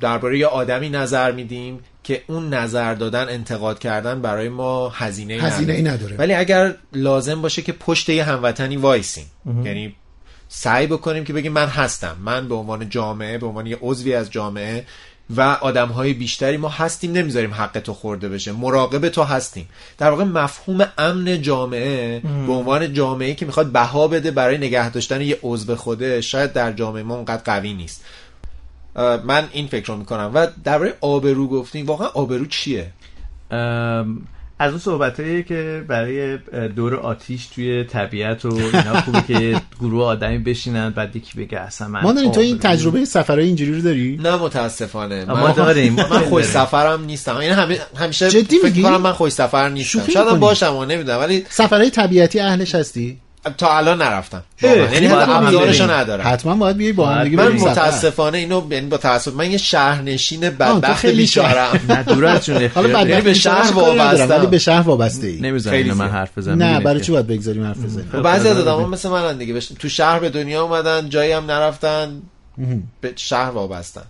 [0.00, 5.72] درباره یه آدمی نظر میدیم که اون نظر دادن انتقاد کردن برای ما هزینه هزینه
[5.72, 6.16] ای نداره.
[6.16, 9.26] ولی اگر لازم باشه که پشت یه هموطنی وایسیم.
[9.64, 9.96] یعنی
[10.48, 12.16] سعی بکنیم که بگیم من هستم.
[12.24, 14.86] من به عنوان جامعه به عنوان یه عضوی از جامعه
[15.36, 18.52] و آدم های بیشتری ما هستیم نمی‌ذاریم حق تو خورده بشه.
[18.52, 19.68] مراقب تو هستیم.
[19.98, 25.20] در واقع مفهوم امن جامعه به عنوان جامعه که می‌خواد بها بده برای نگه داشتن
[25.20, 28.04] یه عضو خوده شاید در جامعه ما اونقدر قوی نیست.
[29.24, 30.30] من این فکر رو می‌کنم.
[30.34, 32.90] و درباره آبرو گفتیم واقعا آبرو چیه؟
[34.58, 36.38] از اون صحبت که برای
[36.68, 41.88] دور آتیش توی طبیعت و اینا خوبه که گروه آدمی بشینن بعد یکی بگه اصلا
[41.88, 45.92] من ما داریم تو این تجربه سفرهای اینجوری رو داری نه متاسفانه ما داریم.
[45.94, 47.52] من خوش سفرم نیستم این
[47.96, 52.40] همیشه جدی فکر؟ کنم من خوش سفر نیستم شاید؟ باشم و نمی‌دونم ولی سفرهای طبیعتی
[52.40, 53.18] اهلش هستی
[53.58, 54.42] تا الان نرفتم.
[54.62, 55.90] یعنی ابزارشو.
[55.90, 57.48] ندارم حتما باید بیای با هم دیگه من.
[57.52, 62.66] متاسفانه اینو یعنی با تاسف من یه شهرنشین بدبخت خیلی بیچارم نه دور از جون
[62.74, 64.26] حالا بعد به شهر وابسته.
[64.26, 66.08] ولی به شهر وابسته ای نمی‌ذارم من.
[66.08, 69.38] حرف بزنم نه برای چی باید بگذاریم حرف بزنیم خب بعضی از آدما مثل منن
[69.38, 72.22] دیگه تو شهر به دنیا اومدن جایی هم نرفتن
[73.00, 74.02] به شهر وابستن.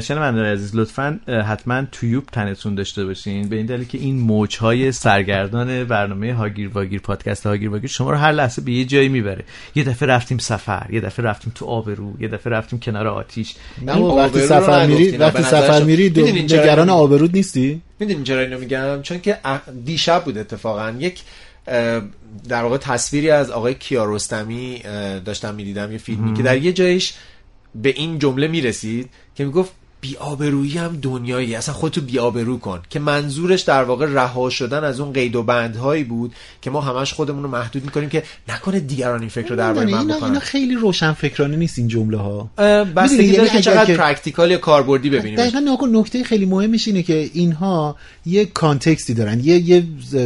[0.00, 3.48] شنوندگان عزیز لطفا حتما تویوب تنتون داشته باشین.
[3.48, 8.16] به این دلیل که این موجهای سرگردان برنامه هاگیر واگیر پادکست هاگیر واگیر شما رو
[8.16, 9.44] هر لحظه به یه جایی می‌بره.
[9.74, 13.54] یه دفعه رفتیم سفر یه دفعه رفتیم تو آبرو یه دفعه رفتیم کنار آتیش.
[13.82, 15.16] نه وقتی سفر میری.
[15.16, 16.10] وقتی سفر میری
[16.42, 20.94] نگران آبرود نیستی؟ می‌دونیم چرا اینو میگم؟ چون که ا- دیشب بود اتفاقا.
[20.98, 21.22] یک
[22.48, 24.82] در واقع تصویری از آقای کیارستمی
[25.24, 27.14] داشتم می‌دیدم یه فیلمی که در یه جایش
[27.74, 29.72] به این جمله می‌رسید که می‌گفت
[30.04, 31.54] بیابرویی هم دنیایی.
[31.54, 32.80] اصلا خودتو بیابرو کن.
[32.90, 36.32] که منظورش در واقع رها شدن از اون قید و بندهایی بود
[36.62, 39.98] که ما همش خودمون رو محدود می‌کنیم که نکنه دیگران این فکر رو درباره من
[39.98, 40.38] اینا, اینا بکنن.
[40.38, 44.58] خیلی روشن فکرانه نیست این جمله ها می‌دونی، داره یعنی که چقدر که- practical یا
[44.58, 47.96] کاربردی ببینیم دقیقا نکن نکته خیلی مهمش اینه که اینها
[48.26, 49.40] یه context ی دارن.
[49.40, 49.84] یه یه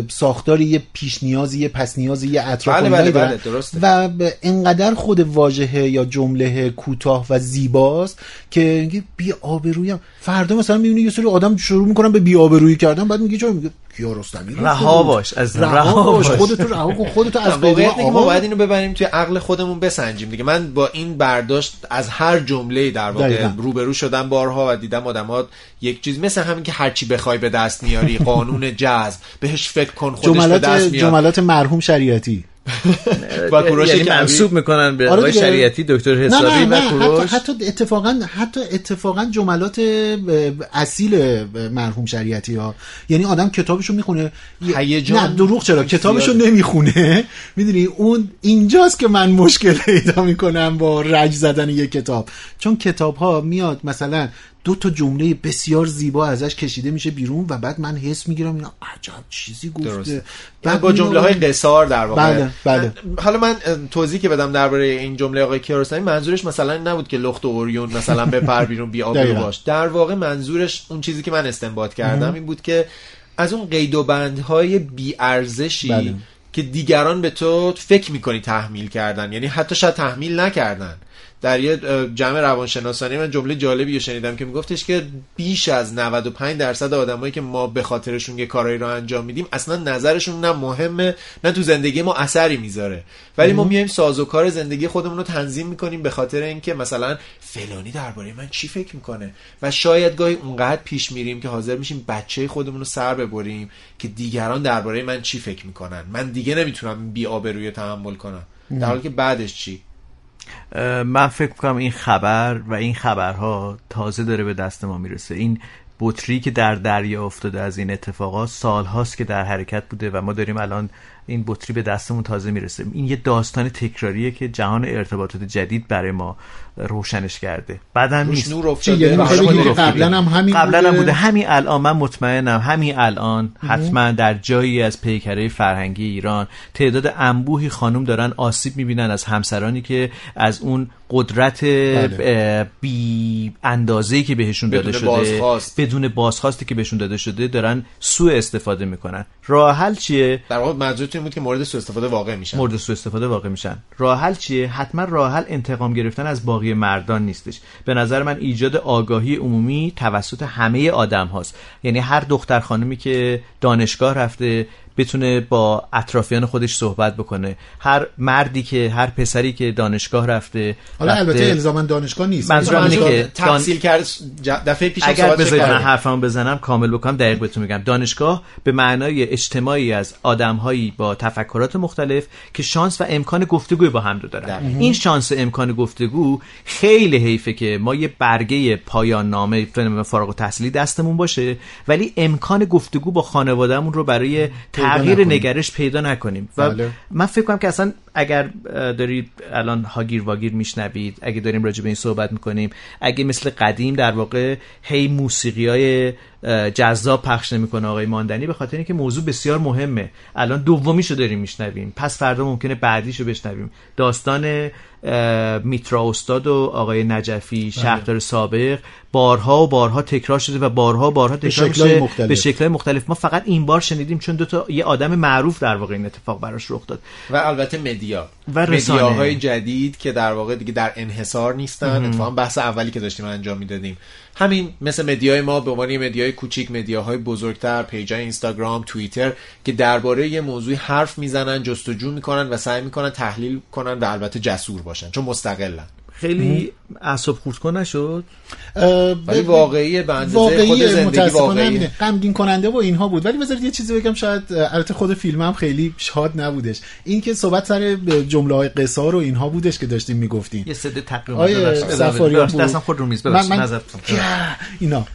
[0.09, 3.11] ساختاری یه پیش نیازی یه پس نیازی یه اطراف بله، بله،.
[3.11, 3.79] بله، درسته.
[3.83, 4.09] و
[4.43, 8.19] انقدر خود واژه یا جمله کوتاه و زیباست
[8.51, 9.35] که بی
[9.69, 13.39] آبرویم فردا مثلا می‌بینی یه سری آدم شروع می‌کنن به بی آبرویی کردن بعد میگه
[13.39, 15.03] چرا میگه کیارستمی رها.
[15.03, 16.39] باش، از رها رها باش باش.
[16.39, 18.25] خودتو رها کن خودتو از واقعیت ما.
[18.25, 22.91] باید اینو ببریم توی عقل خودمون بسنجیم دیگه من با این برداشت از هر جمله
[22.91, 23.49] در واقع.
[23.57, 25.49] روبرو شدم بارها و دیدم آدمات
[25.81, 30.15] یک چیز مثل همین که هرچی بخوای به دست میاری قانون جذب بهش فکر کن
[30.15, 32.45] خودش به دست میاد جملات مرحوم شریعتی
[33.53, 34.09] و کوروش یعنی.
[34.09, 35.33] منصوب می‌کنن به آره.
[35.33, 39.81] شریعتی دکتر نه حسابی نه و کوروش حتی, حتی اتفاقا حتی اتفاقا جملات
[40.73, 42.75] اصیل مرحوم شریعتی ها
[43.09, 44.33] یعنی آدم کتابشو می‌خونه
[44.77, 46.33] هیجان نه دروغ چرا کتابشو.
[46.33, 47.25] نمی‌خونه
[47.57, 53.17] می‌دونی اون اینجاست که من مشکل پیدا می‌کنم با رج زدن یک کتاب چون کتاب
[53.17, 54.29] ها میاد مثلا
[54.65, 58.73] دو تا جمله بسیار زیبا ازش کشیده میشه بیرون و بعد من حس می‌گیرم اینا
[58.83, 60.23] عجب چیزی گفته درسته.
[60.63, 62.93] بعد با جمله های قصار در واقع بله، بله.
[63.19, 63.57] حالا من
[63.91, 67.49] توضیح که بدم درباره این جمله آقای کیارستمی منظورش مثلا این نبود که لخت و
[67.49, 69.35] اوریون مثلا بپر بیرون بی آبرو.
[69.35, 72.87] باش در واقع منظورش اون چیزی که من استنباط کردم این بود که
[73.37, 76.15] از اون قید و بندهای بی ارزشی بله.
[76.53, 80.97] که دیگران به تو فکر می‌کنی تحمیل کردن یعنی حتی شاید تحمیل نکردن
[81.41, 81.81] در یه
[82.15, 87.33] جمع روانشناسانی من جمله جالبی رو شنیدم که میگفتش که بیش از 95 درصد آدمایی
[87.33, 91.15] که ما به خاطرشون یه کارایی رو انجام میدیم اصلا نظرشون نه مهمه
[91.45, 93.05] نه تو زندگی ما اثری می‌ذاره.
[93.39, 98.33] ولی ما میایم سازوکار زندگی خودمون رو تنظیم می‌کنیم به خاطر اینکه مثلا فلانی درباره
[98.33, 102.79] من چی فکر می‌کنه؟ و شاید گاهی اونقدر پیش میریم که حاضر میشیم بچه خودمون
[102.79, 106.05] رو سر ببریم که دیگران درباره من چی فکر می‌کنن.
[106.13, 108.43] من دیگه نمی‌تونم بی آبروی تحمل کنم.
[108.81, 109.81] در حالی که بعدش چی؟
[111.05, 115.35] من فکر می‌کنم این خبر و این خبرها تازه داره به دست ما می‌رسه.
[115.35, 115.61] این
[116.01, 120.33] بطری که در دریا افتاده از این اتفاقات سالهاست که در حرکت بوده و ما
[120.33, 120.91] داریم الان
[121.29, 122.85] این بطری به دستمون تازه می‌رسه.
[122.93, 126.37] این یه داستان تکراریه که جهان ارتباطات جدید برای ما
[126.77, 127.81] روشنش کرده.
[127.95, 128.51] بعدم نیست.
[128.51, 128.99] نور افتاده.
[128.99, 129.17] یعنی
[129.75, 130.07] قبلا.
[130.07, 131.13] هم همین قبلا هم بوده.
[131.13, 137.69] همین الان من مطمئنم همین الان حتما در جایی از پیکره فرهنگی ایران تعداد انبوهی
[137.69, 142.67] خانم دارن آسیب می‌بینن از همسرانی که از اون قدرت بله.
[142.81, 145.81] بی اندازه‌ای که بهشون داده بدون شده بازخواست.
[145.81, 149.25] بدون بازخواستی که بهشون داده شده دارن سوء استفاده می‌کنن.
[149.47, 150.73] راه حل چیه؟ در واقع
[151.19, 152.59] این بود که مورد سوء استفاده واقع میشن.
[152.59, 153.77] مورد سوء استفاده واقع میشن.
[153.99, 157.61] راه حل چیه؟ حتما راه حل انتقام گرفتن از باقی مردان نیستش.
[157.85, 163.43] به نظر من ایجاد آگاهی عمومی توسط همه آدم هاست یعنی هر دختر خانمی که
[163.61, 164.67] دانشگاه رفته
[164.99, 167.57] بتونه با اطرافیان خودش صحبت بکنه.
[167.81, 172.51] هر مردی که هر پسری که دانشگاه رفته حالا رفته- البته الزاما دانشگاه نیست.
[172.51, 174.07] منظورم اینه که تحصیل کرد
[174.67, 175.87] دفعه پیش اگر صحبتش بذارید من کردیم.
[175.87, 177.83] حرفمو بزنم کامل بکنم دقیق بهتون میگم.
[177.85, 184.01] دانشگاه به معنای اجتماعی از آدمهایی با تفکرات مختلف که شانس و امکان گفتگوی با
[184.01, 184.77] هم رو دارن.
[184.79, 189.67] این شانس و امکان گفتگو خیلی حیفه که ما یه برگه پایان نامه
[190.05, 191.57] فارغ التحصیلی دستمون باشه
[191.89, 194.49] ولی امکان گفتگو با خانوادهمون رو برای
[194.89, 195.33] تغییر نکنیم.
[195.33, 196.91] نگرش پیدا نکنیم و بله.
[197.11, 198.51] من فکر کنم که اصلا اگر
[198.93, 203.95] دارید الان هاگیر واگیر میشنوید اگه داریم راجع به این صحبت می‌کنیم اگه مثل قدیم
[203.95, 206.13] در واقع هی موسیقی های
[206.71, 210.11] جذاب پخش نمی‌کنه آقای ماندنی به خاطر اینکه موضوع بسیار مهمه.
[210.37, 211.93] الان دومیشو داریم میشنویم.
[211.97, 213.71] پس فردا ممکنه بعدیشو بشنویم.
[213.97, 214.71] داستان
[215.65, 218.79] میترا استاد و آقای نجفی شهردار سابق
[219.13, 222.29] بارها و بارها تکرار شده و بارها و بارها تکرار میشه مختلف.
[222.29, 223.09] به شکل‌های مختلف.
[223.09, 226.41] ما فقط این بار شنیدیم چون دو تا یه آدم معروف در واقع این اتفاق
[226.41, 227.01] براش رخ داد.
[227.31, 228.29] و البته media.
[228.55, 228.67] و.
[228.71, 232.05] media های جدید که در واقع دیگه در انحصار نیستن.
[232.05, 233.97] اتفاقا بحث اولی که داشتیم انجام می‌دادیم.
[234.37, 238.21] همین مثل media ی ما به عنوان media ی کوچیک media های بزرگتر page ای
[238.21, 239.33] اینستاگرام توییتر
[239.65, 244.41] که درباره یه موضوعی حرف می‌زنن جستجو می‌کنن و سعی می‌کنن تحلیل کنن و البته
[244.41, 245.11] جسور باشن.
[245.11, 245.87] چون مستقلن.
[246.21, 248.25] خیلی اعصاب خورد کن نشد؟
[249.27, 251.91] ولی ب- واقعیه به اندازه واقعیه خود زندگی همینه.
[252.01, 253.27] غمگین کننده و اینها بود.
[253.27, 256.81] ولی بذارید یه چیزی بگم شاید البته خود فیلم هم خیلی شاد نبودش.
[257.05, 257.95] این که صحبت سر
[258.29, 262.19] جمله های قصار و اینها بودش که داشتیم می‌گفتیم یه صده تقریبا آیه ببخشید،
[262.53, 262.61] بود.
[262.61, 263.27] دستم خورد رو میز.
[263.27, 263.53] من ببخشید.
[263.53, 263.81] من
[264.81, 265.07] اینا.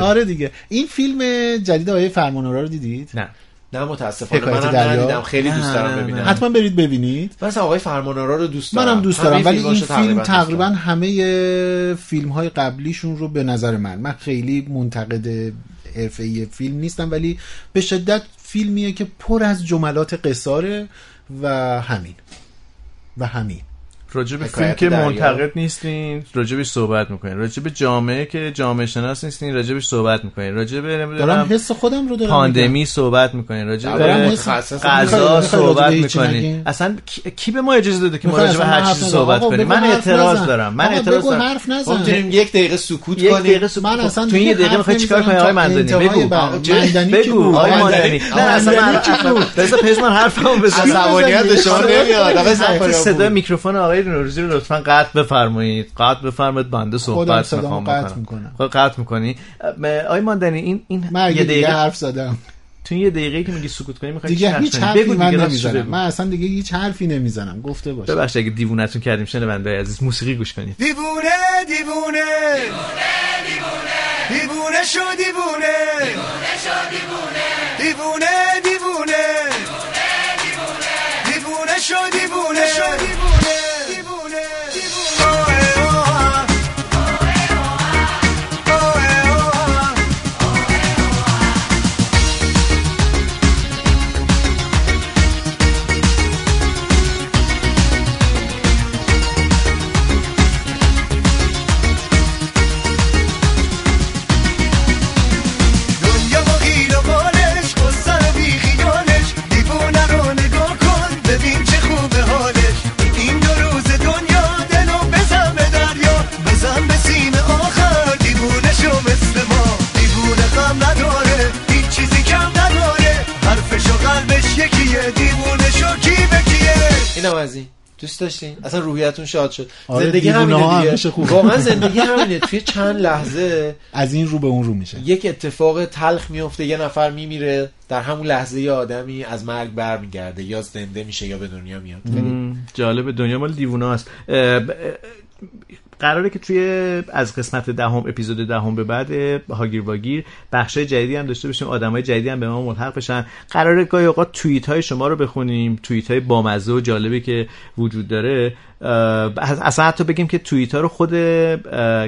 [0.00, 0.50] آره دیگه.
[0.68, 1.18] این فیلم
[1.56, 3.28] جدید آیه فرمانورا رو دیدید؟ نه.
[3.72, 4.44] نه متاسفانه.
[4.44, 5.22] منم؟ ندیدم.
[5.22, 6.24] خیلی دوست دارم ببینم.
[6.26, 7.34] حتما برید ببینید.
[7.40, 8.88] من اصلا آقای فرمانارا رو دوست دارم.
[8.88, 10.64] منم دوست دارم ولی این فیلم تقریبا.
[10.64, 15.52] همه فیلم های قبلیشون رو به نظر من من خیلی منتقد
[15.96, 17.38] حرفه‌ای فیلم نیستم ولی
[17.72, 20.88] به شدت فیلمیه که پر از جملات قصاره
[21.42, 21.48] و
[21.80, 22.14] همین.
[23.18, 23.60] و همین.
[24.14, 24.88] راجع به فیلم که.
[24.88, 30.54] منتقد نیستین راجبش صحبت می‌کنین راجع به جامعه که جامعه شناس نیستین راجبش صحبت می‌کنین
[30.54, 34.34] راجع به دارم حس خودم رو دارم پاندمی صحبت می‌کنین راجع دارم
[34.84, 36.96] غذا صحبت می‌کنین؟ اصلا
[37.36, 39.12] کی, به ما اجازه داده که ما اصلا هر چیزی نزن.
[39.12, 40.46] صحبت آقا کنیم من اعتراض نزن.
[40.46, 41.92] دارم من آقا اعتراض دارم حرف نزن.
[41.92, 44.96] خب می‌تونیم یک دقیقه سکوت یک کنیم دقیقه سکوت من اصلا تو این دقیقه می‌خوای
[44.96, 46.28] چیکار کنی آقای انتهای بگو
[47.12, 48.18] بگو؟ آقای مندنی.
[48.18, 53.32] نه اصلا من؟ بذار پژمان حرفمو بزنم عصبانیت شما نمیاد آقای سفاریان صدا بود.
[53.32, 55.92] میکروفون آقای نوروزی رو لطفا قطع بفرمایید.
[55.96, 58.54] قطع بفرمایید بنده خودم صحبت می‌خوام قطع می‌کنم.
[58.58, 59.36] خب قطع می‌کنی.
[60.06, 62.38] آقای ماندنی این این من یه دقیقه حرف زدم.
[62.84, 65.82] تو یه دقیقه که میگی سکوت کنی می‌خوای دیگه هیچ حرفی من راستش نمی‌زنم.
[65.82, 65.90] بگو.
[65.90, 67.60] من اصلا دیگه هیچ حرفی نمی‌زنم.
[67.60, 68.10] گفته باش.
[68.10, 70.76] ببخشید اگه دیوونتون کردیم شنونده عزیز موسیقی گوش کنید.
[70.78, 71.30] دیوونه
[71.68, 72.24] دیوونه.
[74.28, 75.76] دیوونه شو دیوونه.
[77.78, 78.26] دیوونه
[78.64, 79.24] دیوونه.
[81.24, 83.71] دیوونه شو دیوونه شو دیوونه دیوونه.
[120.72, 123.26] کم نداره این چیزی کم نداره.
[123.42, 126.72] حرفش و قلبش یکیه دیوونشو کی بکیه
[127.16, 127.66] این از این.
[127.98, 129.70] دوست داشتین؟ اصلا روحیتون شاد شد.
[129.88, 131.10] آره زندگی همینه دیگه.
[131.16, 132.38] واقعا زندگی همینه.
[132.38, 134.98] توی چند لحظه از این رو به اون رو میشه.
[135.04, 140.42] یک اتفاق تلخ میفته یه نفر میمیره در همون لحظه یه آدمی از مرگ برمیگرده
[140.42, 142.02] یا زنده میشه یا به دنیا میاد.
[142.74, 144.10] جالب دنیا مال دیوونه است
[146.02, 146.58] قراره که توی
[147.12, 149.10] از قسمت دهم اپیزود دهم به بعد
[149.50, 151.68] هاگیر واگیر بخشای جدیدی هم داشته باشیم.
[151.68, 153.26] آدمای جدیدی هم به ما ملحق بشن.
[153.50, 155.78] قراره گاهی اوقات توییت های شما رو بخونیم.
[155.82, 157.48] توییت های بامزه و جالبی که
[157.78, 158.54] وجود داره.
[159.62, 161.10] اصلا حتی بگیم که توییت ها رو خود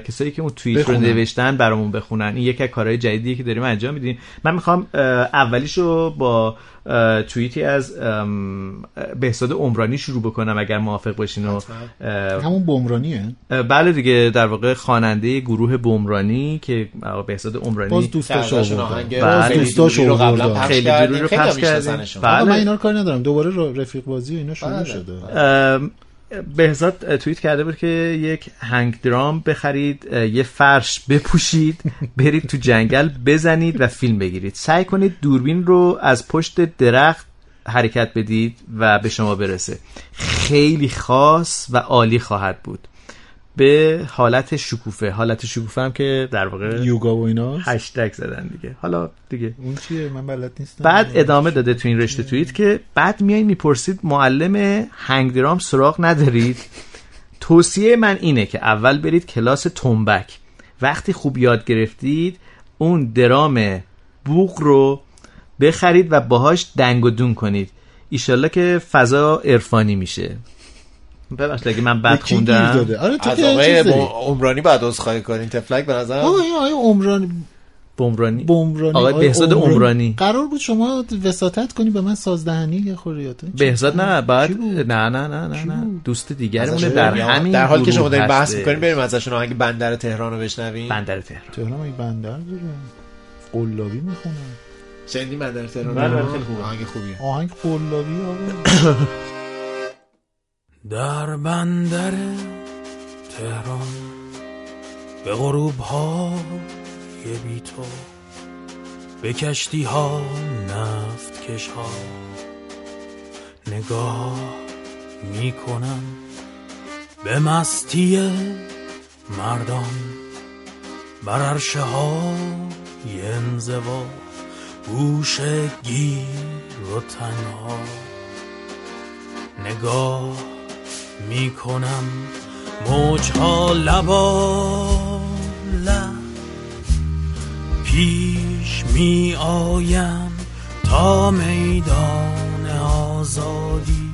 [0.00, 0.98] کسایی که اون توییت رو.
[0.98, 2.32] نوشتن برامون بخونن.
[2.36, 4.18] این یکی از کارهای جدیدیه که داریم انجام میدیم.
[4.44, 4.86] من می‌خوام
[5.32, 8.82] اولیشو با اه، توییتی از ام،
[9.20, 11.60] بهزاد عمرانی شروع بکنم اگر موافق باشین و
[12.40, 18.10] همون بمرانیه اه، بله دیگه در واقع خواننده گروه بمرانی که آقا بهزاد عمرانی باز
[18.10, 19.20] دوستاش آهنگ.
[19.48, 20.90] خیلی دوستاش رو قبلا خیلی.
[20.90, 21.56] دوری رو پخش.
[21.56, 22.22] میشناسنشون.
[22.22, 22.44] بله.
[22.44, 25.12] من اینا رو کار ندارم دوباره رفیق بازی و اینا شروع بله، شده
[26.56, 31.80] بهزاد توییت کرده بود که یک هنگ درام بخرید یه فرش بپوشید
[32.16, 37.26] برید تو جنگل بزنید و فیلم بگیرید سعی کنید دوربین رو از پشت درخت
[37.66, 39.78] حرکت بدید و به شما برسه
[40.12, 42.88] خیلی خاص و عالی خواهد بود
[43.56, 45.10] به حالت شکوفه.
[45.10, 48.76] حالت شکوفه هم که در واقع یوگا و اینا هشتگ زدن دیگه.
[48.82, 49.54] حالا دیگه.
[49.58, 50.84] اون چیه؟ من بلد نیستم.
[50.84, 55.96] بعد ادامه داده تو این رشته توییت که بعد میایین می‌پرسید معلم هنگ درام سراغ
[55.98, 56.56] ندارید؟
[57.40, 60.38] توصیه من اینه که اول برید کلاس تنبک.
[60.82, 62.38] وقتی خوب یاد گرفتید
[62.78, 63.82] اون درام
[64.24, 65.00] بوق رو
[65.60, 67.70] بخرید و باهاش دنگ و دون کنید.
[68.10, 70.36] ایشالله که فضا عرفانی میشه.
[71.38, 73.78] ببخشید اگه من بد خوندم؟ داده؟ آره تو از که آقای
[74.26, 77.30] عمرانی بعد عذرخواهی کنین تفلک به نظر آقا این آقای عمرانی.
[77.98, 80.14] بمرانی بمرانی آقای بهزاد عمرانی.
[80.16, 85.08] قرار بود شما وساطت کنی به من سازدهنی یا خوریات بهزاد نه بعد؟ نه نه
[85.08, 85.86] نه نه نه.
[86.04, 87.14] دوست دیگرمونه در.
[87.14, 88.54] همین در حالی که شما دارین بحث.
[88.54, 90.88] می‌کنین بریم ازشون آهنگ بندر تهران رو بشنویم.
[90.88, 91.44] بندر تهران.
[91.52, 92.62] تهران این بندر داره؟
[93.52, 94.34] قلابی می‌خونم
[95.06, 96.62] شنیدین بندر تهران؟ بله، رو؟ خیلی خوبه.
[96.62, 97.22] آهنگ خوبیه.
[97.22, 98.94] آهنگ قلابی آقا.
[100.90, 102.12] در بندر
[103.38, 103.88] تهران
[105.24, 107.84] به غروب های بی تو
[109.22, 110.22] به کشتی ها
[110.68, 111.90] نفت کش ها
[113.66, 114.38] نگاه
[115.32, 116.02] می کنم
[117.24, 118.32] به مستی
[119.38, 119.94] مردان
[121.24, 124.04] بر عرشه های انزوا
[124.86, 125.40] گوش
[125.82, 126.24] گیر
[126.96, 127.78] و تنها.
[129.64, 130.53] نگاه
[131.28, 132.04] می کنم
[132.90, 135.20] موجها لبا
[135.84, 136.24] لب
[137.84, 140.32] پیش می آیم
[140.84, 144.10] تا میدان آزادی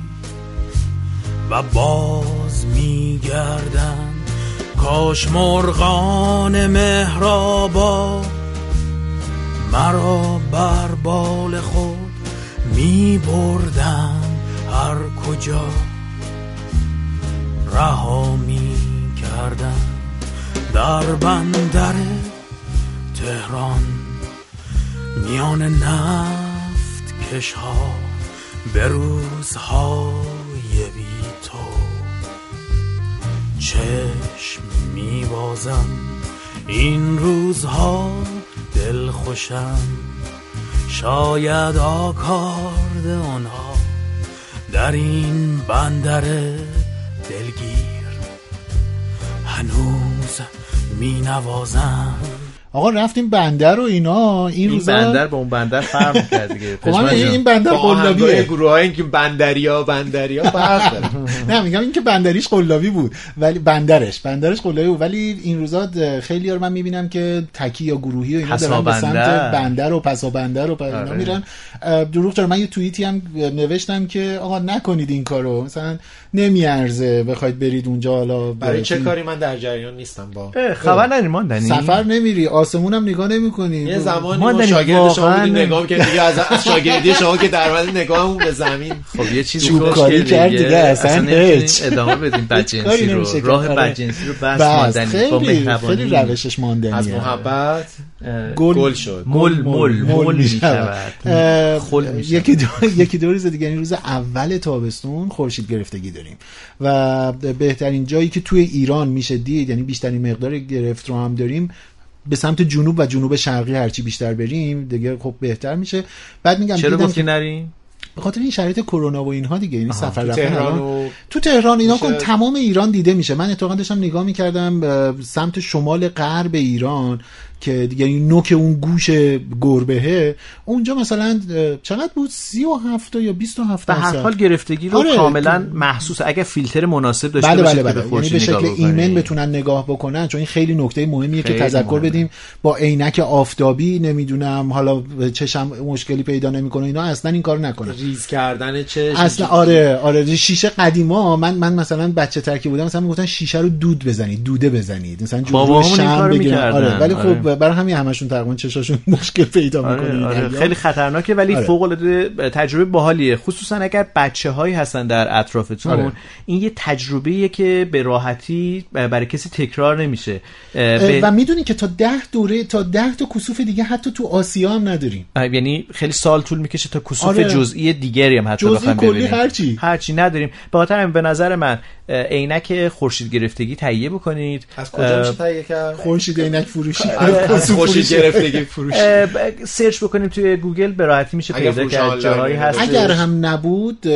[1.49, 4.13] و باز می گردم
[4.77, 8.21] کاش مرغان مهرابا
[9.71, 11.97] مرا بر بال خود
[12.75, 14.21] می بردن
[14.71, 14.97] هر
[15.27, 15.61] کجا.
[17.71, 18.75] رها می
[19.21, 19.81] کردن
[20.73, 21.93] در بندر
[23.15, 23.83] تهران
[25.27, 27.93] میان نفت کش ها
[28.73, 31.57] به روزهای بی تو
[33.59, 34.61] چشم
[34.93, 35.85] می بازم
[36.67, 38.11] این روزها
[38.75, 39.79] دل خوشم
[40.87, 43.73] شاید آکارد آنها
[44.71, 46.23] در این بندر
[47.29, 48.07] دلگیر.
[49.45, 50.41] هنوز
[50.99, 52.40] می نوازم.
[52.73, 56.77] آقا رفتیم بندر و اینا این, این روزا بندر با اون بندر فرق کرد دیگه.
[56.81, 58.43] خب این بندر قلابیه.
[58.43, 61.09] گروه های که بندریا بندریا فرق داره.
[61.49, 65.01] نه میگم این که بندریش قلابی بود ولی بندرش بندرش قلابی بود.
[65.01, 65.89] ولی این روزا
[66.21, 69.93] خیلی ها رو من می‌بینم که تکی یا گروهی و اینا دارن به سمت بندر.
[69.93, 71.13] و پسا بندر و اینا آره.
[71.13, 71.43] میرن.
[72.11, 75.97] دروغ چرا من یه توییتی هم نوشتم که آقا نکنید این کارو مثلا
[76.33, 81.27] نمیارزه بخواید برید اونجا حالا برای چه کاری من در جریان نیستم با خبر نداری
[81.27, 81.67] ماندنی.
[81.67, 83.77] سفر نمیری آسمون هم نگاه نمی‌کنی.
[83.77, 87.97] یه زمانی ما شاگرد شما بودیم نگاه که دیگه از شاگردی شما که در مورد
[87.97, 88.93] نگاهمون به زمین.
[89.17, 91.27] خب یه چیزی کاری که کرد دیگه، اصلا.
[91.83, 93.25] ادامه بدیم بدجنسی رو.
[93.43, 93.75] راه آره.
[93.75, 94.61] بدجنسی رو بس بس.
[94.61, 96.95] ماندنی با مهربانی خیلی روشش ماندنیه.
[96.95, 97.87] از محبت
[98.55, 98.93] گل.
[98.93, 99.23] شد.
[99.25, 101.13] مل مل مل می می‌شود.
[102.29, 102.65] یکی دو
[102.97, 106.37] یکی دو روز دیگه این روز اول تابستون خورشید گرفتگی داریم.
[106.81, 111.69] و بهترین جایی که توی ایران میشه دید یعنی بیشترین مقدار گرفت رو هم داریم
[112.25, 116.03] به سمت جنوب و جنوب شرقی هرچی بیشتر بریم دیگه خب بهتر میشه.
[116.43, 117.73] بعد میگم چرا گفتی نریم؟
[118.15, 121.39] به خاطر این شرایط کرونا و اینها دیگه یعنی سفر تو رفتن تهران و- تو
[121.39, 123.35] تهران اینا کن تمام ایران دیده میشه.
[123.35, 127.21] من اتفاقا داشتم نگاه می‌کردم سمت شمال غرب ایران.
[127.61, 129.09] که دیگه این نوک اون گوش
[129.61, 130.35] گربهه
[130.65, 131.39] اونجا مثلا
[131.83, 135.15] چقدر بود سی و هفته یا بیست و هفته به هر حال گرفتگی رو آره،
[135.15, 138.65] کاملا محسوس اگه فیلتر مناسب داشته بله بله بله یعنی به شکل.
[138.77, 142.09] ایمن بتونن نگاه بکنن چون این خیلی نکته مهمیه که تذکر مهمه.
[142.09, 142.29] بدیم
[142.63, 145.03] با عینک آفتابی نمی‌دونم حالا
[145.33, 150.35] چشم مشکلی پیدا نمی‌کنه اینا اصلا این کار نکنن ریز کردن چه اصلا آره آره
[150.35, 154.69] شیشه قدیما من من مثلا بچه ترکی بودم مثلا می‌گفتن شیشه رو دود بزنید دوده
[154.69, 156.71] بزنید مثلا جلوی شم بگیرن.
[156.71, 157.50] آره ولی آره.
[157.53, 161.65] خب برای همین همشون تقریبا چشاشون مشکل پیدا می‌کنه آره, آره خیلی خطرناکه ولی آره.
[161.65, 166.11] فوق العاده تجربه باحالیه خصوصا اگر بچه هایی هستن در اطرافتون آره.
[166.45, 170.41] این یه تجربه که به راحتی برای کسی تکرار نمیشه
[170.73, 174.69] به- و می‌دونی که تا ده دوره تا ده تا کسوف دیگه حتی تو آسیا
[174.69, 177.43] هم نداریم یعنی خیلی سال طول می‌کشه تا کسوف آره.
[177.43, 179.77] جزئی دیگری هم حتی جزئی کلی ببینیم هرچی.
[179.81, 181.79] هرچی نداریم به خاطر به نظر من
[182.11, 184.65] عینک خورشید گرفتگی تهیه بکنید.
[184.77, 187.09] از کجا میشه تهیه کرد؟ خورشید عینک فروشی.
[187.09, 192.19] از خورشید گرفتگی فروش اه، ب- search بکنیم توی گوگل به راحتی میشه پیدا کرد
[192.19, 194.07] جاهایی اینا هست اگر هم نبود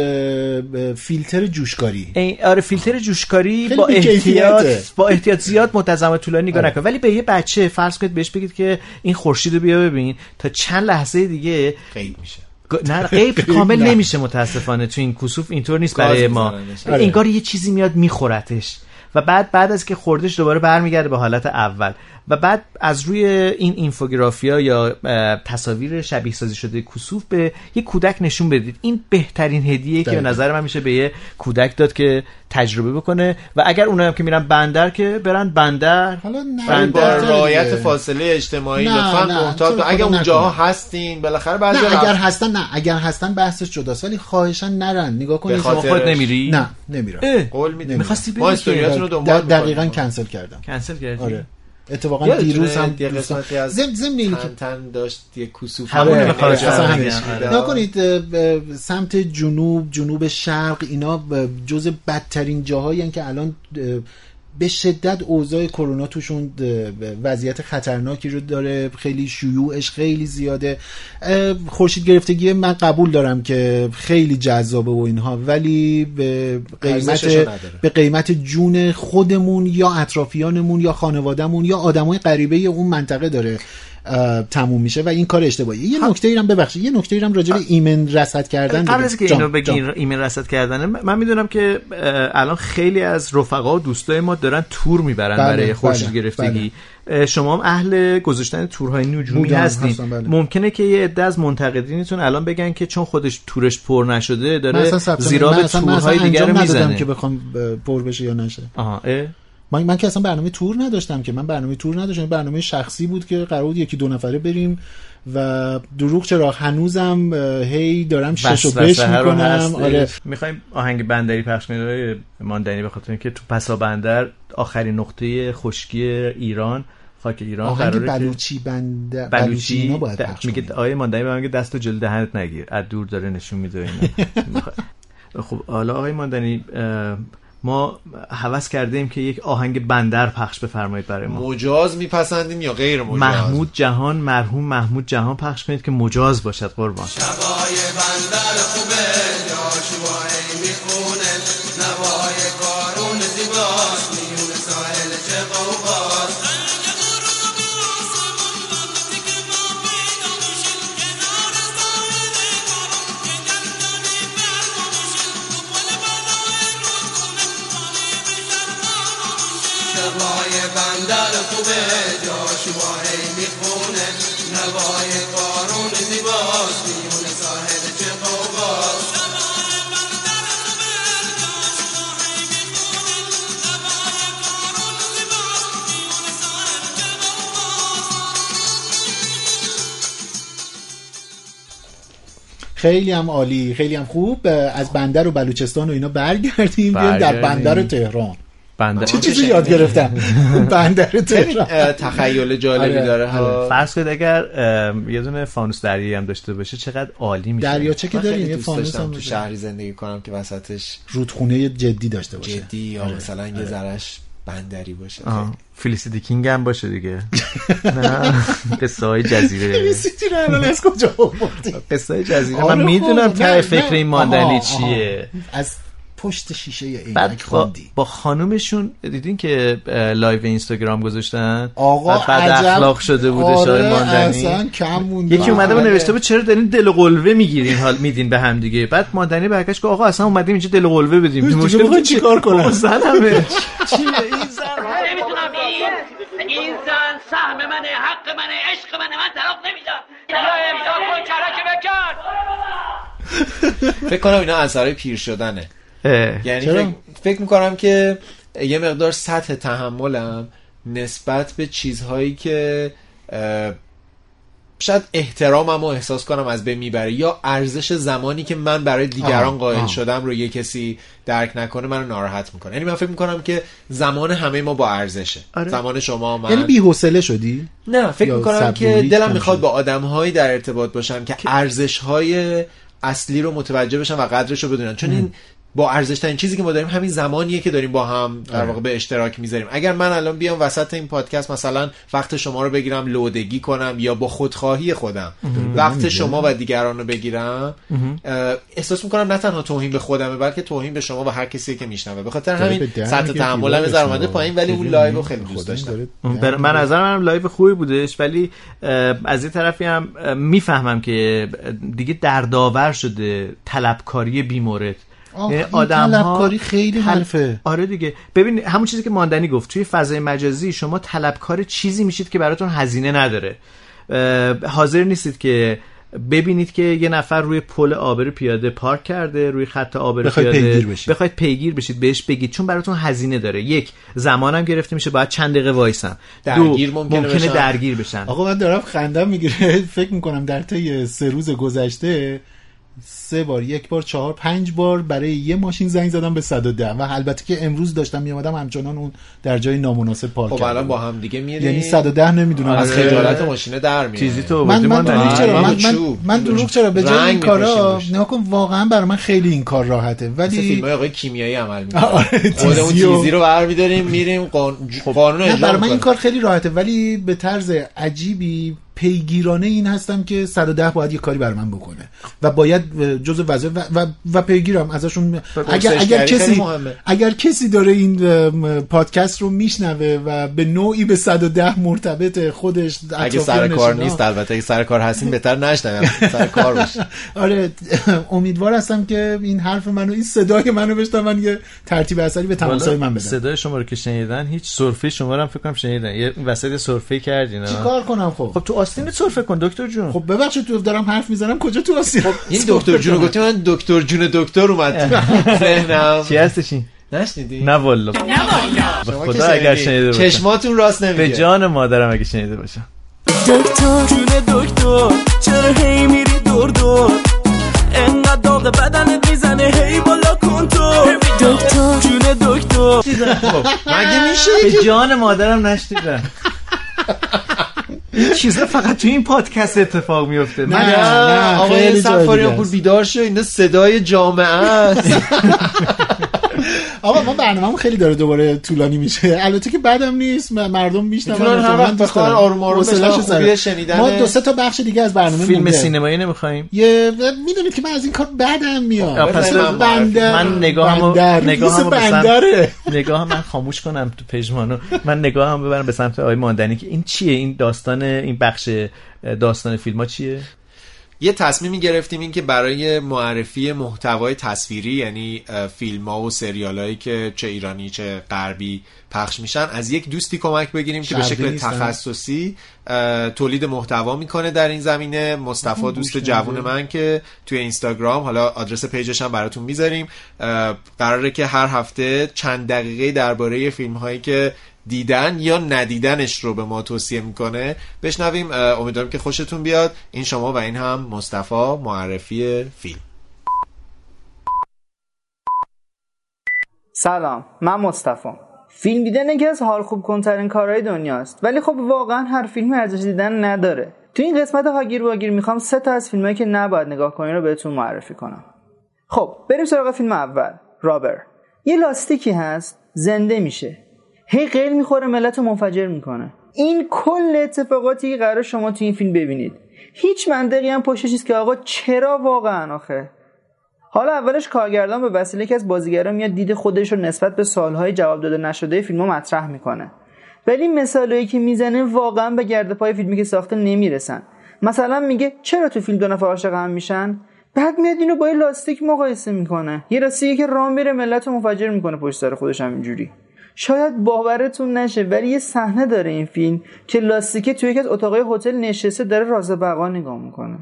[0.97, 2.37] فیلتر جوشکاری.
[2.43, 3.87] آره فیلتر جوشکاری خیلی با.
[3.87, 4.65] احتیاط
[4.95, 8.53] با احتیاط زیاد متزم طولانی نگاه نکن ولی به یه بچه فرض کنید بهش بگید
[8.53, 12.39] که این خورشید رو بیا ببین تا چند لحظه دیگه غیب میشه.
[12.87, 13.81] نه غیب کامل.
[13.83, 16.53] نمیشه متاسفانه تو این کسوف اینطور نیست برای ما.
[16.87, 17.03] آره.
[17.03, 18.77] انگار یه چیزی میاد میخورتش
[19.15, 21.91] و بعد بعد از که خوردش دوباره برمیگرده به حالت اول
[22.27, 24.95] و بعد از روی این اینفوگرافیا یا
[25.45, 28.75] تصاویر شبیه سازی شده کسوف به یه کودک نشون بدید.
[28.81, 30.21] این بهترین هدیه که به.
[30.21, 33.35] نظر من میشه به یه کودک داد که تجربه بکنه.
[33.55, 36.15] و اگر اونایی هم که میرن بندر که برن بندر.
[36.15, 37.75] حالا نه ولی با بهتره رعایت.
[37.75, 40.65] فاصله اجتماعی لطفا محتاط خدا اونجاها نکنه.
[40.65, 42.75] هستین بالاخره بعضی نه اگر هستن نه.
[42.75, 44.03] اگر هستن بحثش جداست.
[44.03, 45.13] ولی خواهشن نرن.
[45.13, 45.61] نگاه کنید.
[45.61, 45.91] شما خاطرش.
[45.91, 47.43] خود نمیری؟ نه نمیرم.
[47.51, 47.97] قول میدیم.
[47.97, 49.85] می‌خواستی ما بری؟ استوریاتون رو د- دنبال دقیقا.
[49.85, 50.61] کنسل کردم.
[50.65, 51.45] کنسل کردی؟ آره.
[51.89, 52.95] اتفاقا دیروز هم
[53.67, 57.09] زم زم که تن داشت یه کسوف همون رو می‌خواستم اصلا بگم.
[57.09, 57.47] همین.
[57.47, 61.23] نگاه کنید اه، اه، سمت جنوب جنوب شرق اینا
[61.67, 63.99] جز بدترین جاهایی که الان اه،
[64.59, 66.51] به شدت اوضاع کرونا توشون
[67.23, 70.77] وضعیت خطرناکی رو داره خیلی شیوعش خیلی زیاده
[71.67, 77.25] خورشید گرفتگی من قبول دارم که خیلی جذابه و اینها ولی به قیمت.
[77.81, 83.59] به قیمت جون خودمون یا اطرافیانمون یا خانوادهمون یا آدمای غریبه اون منطقه داره
[84.51, 85.87] تموم میشه و این کار اشتباهیه.
[85.87, 86.83] یه نکته ایرم ببخشید.
[86.83, 89.03] یه نکته ایرم راجع به ایمن رصد کردن قبل.
[89.03, 89.93] از که اینو بگی جان.
[89.95, 91.81] ایمیل رصد کردنه من می‌دونم که
[92.33, 96.71] الان خیلی از رفقا و دوستای ما دارن تور می‌برن بله، برای خورشید بله، گرفتگی.
[97.07, 100.27] اه، شما هم اهل گذاشتن تورهای نجومی هستم، بله.
[100.27, 104.91] ممکنه که یه عده از منتقدینتون الان بگن که چون خودش تورش پر نشده داره
[105.19, 107.41] زیرا به تورهای انجام ندادم می‌زنه که بخوام
[107.85, 108.61] پر بشه یا نشه.
[108.75, 109.25] آها اه؟
[109.75, 111.31] من, من که اصلا برنامه تور نداشتم که.
[111.31, 112.25] من برنامه تور نداشتم.
[112.25, 114.79] برنامه شخصی بود که قرار بود یکی دو نفره بریم
[115.33, 119.71] و دروغ چرا؟ هنوزم هی دارم شش و بش می‌کنم.
[119.75, 120.07] آره.
[120.25, 122.23] می‌خوایم آهنگ بندری پخش کنیم.
[122.39, 126.85] ماندنی به خاطر اینکه تو پسا بندر آخرین نقطه خشکی ایران
[127.23, 129.99] خاک ایران آهنگ بلوچی بند بلوچی
[130.43, 130.73] میگه.
[130.73, 132.65] آقای ماندنی به من میگه دست و جلد دهنت نگیر.
[132.67, 133.89] از دور داره نشون میده.
[135.49, 136.65] خب حالا آقای ماندنی
[137.65, 137.99] ما
[138.29, 141.49] هوس کرده ایم که یک آهنگ بندر پخش بفرمایید برای ما.
[141.49, 146.73] مجاز میپسندیم یا غیر مجاز؟ محمود جهان مرحوم محمود جهان پخش کنید که مجاز باشد
[146.73, 147.07] قربان.
[147.17, 149.05] نوای بندر خوبه
[149.49, 150.34] جاشوای
[171.49, 171.81] خوبه
[172.25, 174.07] جاشوای می‌خونه.
[174.53, 176.85] نوای کارون زیباست.
[176.87, 179.15] میون ساحل چه قوقاست
[192.75, 194.47] خیلی هم عالی خیلی هم خوب.
[194.73, 196.93] از بندر و بلوچستان و اینا برگردیم.
[196.93, 197.41] بیایم در.
[197.41, 198.37] بندر تهران.
[198.77, 200.07] بندر چه چیزی یاد گرفتم؟
[200.71, 201.05] بندر
[201.91, 203.27] تخیل جالبی آره، داره.
[203.27, 204.45] ها فرض کنید اگر
[205.09, 208.95] یه دونه فانوس دریایی هم داشته باشه چقدر عالی میشه؟ دریاچه که داریم یه فانوس
[208.95, 212.59] هم تو شهری زندگی کنم که وسطش رودخونه جدی داشته باشه.
[212.59, 215.23] جدی یا مثلا یه ذرش بندری باشه.
[215.23, 215.53] آه.
[215.75, 217.21] فیلیسیتی کینگ هم باشه دیگه.
[217.97, 218.33] نه.
[218.81, 219.93] قصه های جزیره.
[219.93, 222.85] سیتی رو الان از کجا آوردی؟ قصه های جزیره آره من خب.
[222.85, 223.61] می‌دونم ته نه.
[223.61, 224.59] فکر این ماندنی.
[224.59, 225.29] چیه.
[225.53, 225.71] از
[226.25, 229.77] پشت شیشه عینک با, خوندی با خانومشون دیدین که
[230.15, 232.65] live اینستاگرام گذاشتن؟ آقا بعد.
[232.65, 234.47] اخلاق شده بوده آره، شاید ماندنی.
[234.47, 235.91] اصلا کم مونده یکی اومده بود آره.
[235.91, 238.85] نوشته بود چرا دارین دل و قلوه می‌گیرین؟ حال میدین به هم دیگه.
[238.85, 241.55] بعد ماندنی برگشت گفت آقا اصلا اومدیم اینجا دل و قلوه بدیم.
[241.55, 243.45] مشکل؟ چیکار کنم؟ زنمه.
[243.89, 244.81] چیه این زن.
[245.11, 245.51] نمی‌تونم
[246.47, 249.15] این زن سهم منه حق منه عشق منه.
[249.17, 250.01] من طلاق نمیدم.
[250.29, 250.37] یا
[250.71, 252.13] امضا کن کلک بکن.
[254.09, 255.69] فکر کنم اینا اثرهای پیر شدنه.
[256.05, 256.93] یعنی چرا؟ فکر,
[257.23, 258.17] فکر می‌کنم که
[258.61, 260.47] یه مقدار سطح تحملم
[260.85, 262.91] نسبت به چیزهایی که
[264.79, 269.57] شاید احترامم رو احساس کنم از بین می‌بره یا ارزش زمانی که من برای دیگران
[269.57, 269.87] قائل.
[269.87, 274.31] شدم رو یه کسی درک نکنه منو ناراحت می‌کنه یعنی من فکر می‌کنم که زمان
[274.31, 275.69] همه ما با ارزشه آره.
[275.69, 279.59] زمان شما من یعنی بی‌حوصله شدی نه فکر می‌کنم که دلم می‌خواد.
[279.59, 282.63] با آدمهایی در ارتباط باشم که ارزش های
[283.03, 285.33] اصلی رو متوجه بشن و قدرش رو بدونن چون این
[285.75, 288.67] با ارزش ترین چیزی که ما داریم همین زمانیه که داریم با هم در آره.
[288.67, 289.67] واقع به اشتراک می‌ذاریم.
[289.71, 294.15] اگر من الان بیام وسط این پادکست مثلا وقت شما رو بگیرم لودگی کنم یا
[294.15, 295.33] با خودخواهی خودم
[295.75, 297.75] وقت شما و دیگران رو بگیرم
[298.75, 301.85] احساس می‌کنم نه تنها توهین به خودمه بلکه توهین به شما و هر کسی که
[301.85, 302.23] میشنوه.
[302.23, 304.27] به خاطر همین سطح تحملم یه اومده.
[304.27, 306.07] پایین ولی اون live خیلی دوست داشتم.
[306.59, 308.51] من نظر منم live خوبی بودش ولی
[309.25, 310.07] از یه طرفی هم
[310.37, 311.49] می‌فهمم که
[311.95, 314.95] دیگه دردآور شده طلبکاری بیمورد.
[315.39, 317.59] یعنی این آدم‌ها طلبکاری خیلی حرفه.
[317.63, 318.13] آره دیگه.
[318.35, 322.69] ببین همون چیزی که ماندنی گفت توی فضای مجازی شما طلبکار چیزی میشید که براتون
[322.69, 323.55] هزینه نداره.
[324.67, 325.79] حاضر نیستید که
[326.31, 330.69] ببینید که یه نفر روی پل عابر پیاده پارک کرده روی خط عابر بخواید پیاده
[330.69, 331.09] پیگیر بشید.
[331.09, 332.51] بخواید پیگیر بشید بهش بگید.
[332.51, 333.61] چون براتون هزینه داره.
[333.61, 336.17] یک زمانم گرفته میشه باید چند دقیقه وایسم.
[336.43, 337.53] درگیر دو ممکنه ممکنه بشن.
[337.53, 338.23] درگیر بشن.
[338.27, 342.41] آقا من دارم خندم می‌گیره فکر می‌کنم در طی سه روز گذشته
[343.35, 347.07] سه بار یک بار چهار پنج بار برای یه ماشین زنگ زدم به 110 و
[347.09, 349.11] البته که امروز داشتم میامدم همچنان اون
[349.43, 350.87] در جای نامناسب پارک خب الان.
[350.87, 351.69] با هم دیگه میریم.
[351.69, 352.69] یعنی 110 نمی‌دونم.
[352.69, 353.09] از آره.
[353.09, 354.19] خجالت ماشینه در میاد.
[354.19, 356.17] چیزی تو من من؟ دروغ چرا؟ من من من.
[356.23, 359.85] من دروغ چرا؟ به جای این کارا نه کن واقعا برای من خیلی این کار
[359.85, 360.25] راحته.
[360.25, 364.77] فیلم ولی های آقای کیمیایی عمل آره، می‌کنه خود اون تیزی رو برمیداریم میریم قان...
[365.13, 365.99] قانون اجرا برای من این.
[365.99, 366.69] کار خیلی راحته.
[366.69, 372.09] ولی به طرز عجیبی پیگیرانه این هستم که 110 باید یه کاری برای من بکنه.
[372.41, 372.81] و باید
[373.25, 375.41] جزء وظایف و, و, و پیگیرم ازشون.
[375.67, 376.95] اگر اگر کسی مهمه.
[377.05, 378.15] اگر کسی داره این
[378.81, 384.53] پادکست رو میشنوه و به نوعی به 110 مرتبط خودش اگه سر کار نیست البته
[384.53, 386.09] اگه سر کار هستین بهتر نشنویم.
[386.31, 387.71] سر کار باشه آره
[388.31, 392.97] امیدوار هستم که این حرف منو این صدای منو بشنون یه ترتیب اثری به تماسای
[392.97, 393.23] من بدن.
[393.23, 396.15] صدای شما رو که شنیدن هیچ سرفه شما رو هم فکر کنم شنیدن.
[396.15, 400.11] یه وسط سرفه کردین؟ چیکار کنم خب؟ خب تو آستین سرفه کن دکتر جون.
[400.11, 403.61] خب ببخشید تو دارم حرف می‌زنم کجا تو آسیا این دکتر جون رو گفتی من
[403.65, 405.09] دکتر جون دکتر اومد
[405.59, 406.25] ذهنم.
[406.27, 408.11] چی هستش این؟ نشنیدی؟ نه والا.
[408.11, 408.19] به
[409.05, 409.75] که خدا اگر.
[409.75, 410.19] شنیده باشم.
[410.19, 412.87] چشماتون راست به نمیگه جان مادرم اگه شنیده باشم.
[413.27, 417.11] دکتر جون دکتر چرا هی میری دور دور؟
[417.95, 421.05] انقدر داغ بدنت می‌زنه هی بالا کن تو.
[421.39, 423.01] دکتر جون دکتر.
[423.33, 426.23] خب، مگه میشه به جان مادرم نشنیدم.
[428.15, 430.77] این چیزا فقط تو این پادکست اتفاق میفته نه.
[430.77, 432.67] نه آقای سفاریان پور.
[432.67, 435.13] بیدار شو اینا صدای جامعه است
[437.05, 439.39] آقا ما برنامه خیلی داره دوباره طولانی میشه.
[439.41, 443.97] البته که بعدم نیست مردم میشنون وقت بخوان آروم آروم شنیدن.
[443.97, 445.71] ما دو سه تا بخش دیگه از برنامه فیلم مونده.
[445.71, 447.11] سینمایی نمی‌خوایم؟ یه
[447.45, 450.43] می‌دونید که من از این کار بعدم میاد پس من بندر.
[450.43, 451.15] من نگاهمو.
[451.41, 452.71] نگاهمو بندره.
[452.91, 454.77] نگاه من خاموش کنم تو پژمانو.
[455.05, 458.69] من نگاهم ببرم به سمت آقای ماندنی که این چیه؟ این داستان این بخش
[459.39, 460.39] داستان فیلم ها چیه؟
[461.19, 465.43] یه تصمیمی گرفتیم این که برای معرفی محتوای تصویری یعنی
[465.77, 470.37] فیلم ها و سریال هایی که چه ایرانی چه غربی پخش میشن از یک دوستی
[470.37, 471.71] کمک بگیریم که به شکل نیستن.
[471.71, 472.57] تخصصی
[473.35, 475.35] تولید محتوا می‌کنه در این زمینه.
[475.35, 480.07] مصطفی دوست جوون من که توی اینستاگرام حالا آدرس پیجش هم براتون می‌ذاریم.
[480.99, 484.55] قراره که هر هفته چند دقیقه درباره فیلم هایی که
[484.87, 487.75] دیدن یا ندیدنش رو به ما توصیه می‌کنه.
[488.03, 489.91] بشنویم امیدوارم که خوشتون بیاد.
[490.11, 492.99] این شما و این هم مصطفی معرفی فیلم.
[496.93, 498.29] سلام من مصطفی.
[498.69, 501.39] فیلم دیدن یکی از حال خوب کنترین کارهای دنیاست.
[501.43, 503.93] ولی خب واقعا هر فیلمی ارزش دیدن نداره.
[504.13, 507.41] تو این قسمت هاگیر واگیر می‌خوام سه تا از فیلمایی که نباید نگاه کنین رو
[507.41, 508.43] بهتون معرفی کنم.
[509.07, 510.51] خب بریم سراغ فیلم اول.
[510.81, 511.21] رابر.
[511.65, 513.84] یه لاستیکی هست زنده میشه.
[514.27, 516.33] هی قیل می‌خوره ملت رو منفجر می‌کنه.
[516.53, 519.53] این کل اتفاقاتی که قرار شما تو این فیلم ببینید.
[519.93, 523.09] هیچ منطقی هم پشتش نیست که آقا چرا واقعا آخه؟
[523.89, 527.93] حالا اولش کارگردان به وسیله که از بازیگران میاد دید خودش رو نسبت به سالهای
[527.93, 529.91] جواب داده نشده فیلم رو مطرح می‌کنه.
[530.47, 534.23] ولی مثالهایی که می‌زنه واقعا به گرد پای فیلمی که ساخته نمی‌رسن.
[534.61, 537.19] مثلا میگه چرا تو فیلم دو نفر عاشق هم میشن؟
[537.55, 539.83] بعد میاد اینو با یه لاستیک مقایسه می‌کنه.
[539.89, 543.11] یه لاستیکی که رام میره ملت رو منفجر می‌کنه پشت سر خودش هم اینجوری.
[543.55, 548.23] شاید باورتون نشه ولی یه صحنه داره این فیلم که لاستیکه توی یکی از اتاقای
[548.29, 550.57] هتل نشسته داره راز بقا نگاه می‌کنه.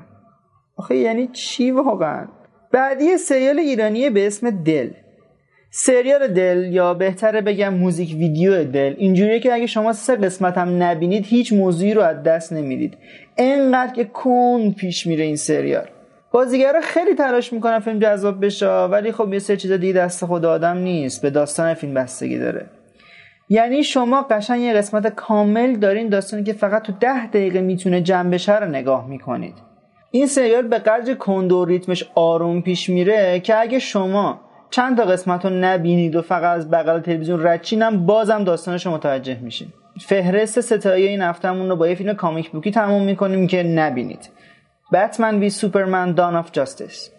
[0.78, 2.28] آخه یعنی چی واقعا؟
[2.72, 4.90] بعدی سریال ایرانی به اسم دل.
[5.70, 8.94] سریال دل یا بهتره بگم موزیک ویدیو دل.
[8.98, 12.98] اینجوریه که اگه شما سه قسمت هم نبینید هیچ موضوعی رو از دست نمی‌دید.
[13.38, 15.88] انقدر که کن پیش میره این سریال.
[16.32, 20.46] بازیگرا خیلی تلاش می‌کنن فیلم جذاب بشه ولی خب یه سری چیزا دیگه دست خود
[20.46, 21.22] آدم نیست.
[21.22, 22.66] به داستان فیلم بستگی داره.
[23.50, 28.30] یعنی شما قشنگ یه قسمت کامل دارین داستانی که فقط تو ده دقیقه می‌تونه جمع
[28.30, 29.54] بشه رو نگاه می‌کنید.
[30.12, 35.04] این سریال به قدری کند و ریتمش آروم پیش میره که اگه شما چند تا
[35.04, 39.38] قسمت رو نبینید و فقط از بغل تلویزیون رد شین هم بازم داستانش رو متوجه
[39.42, 39.68] میشین.
[40.00, 44.30] فهرست سه‌تایی این هفتهمون رو با یه فیلم comic book ی تموم می‌کنیم که نبینید.
[44.94, 47.10] Batman v Superman Dawn of Justice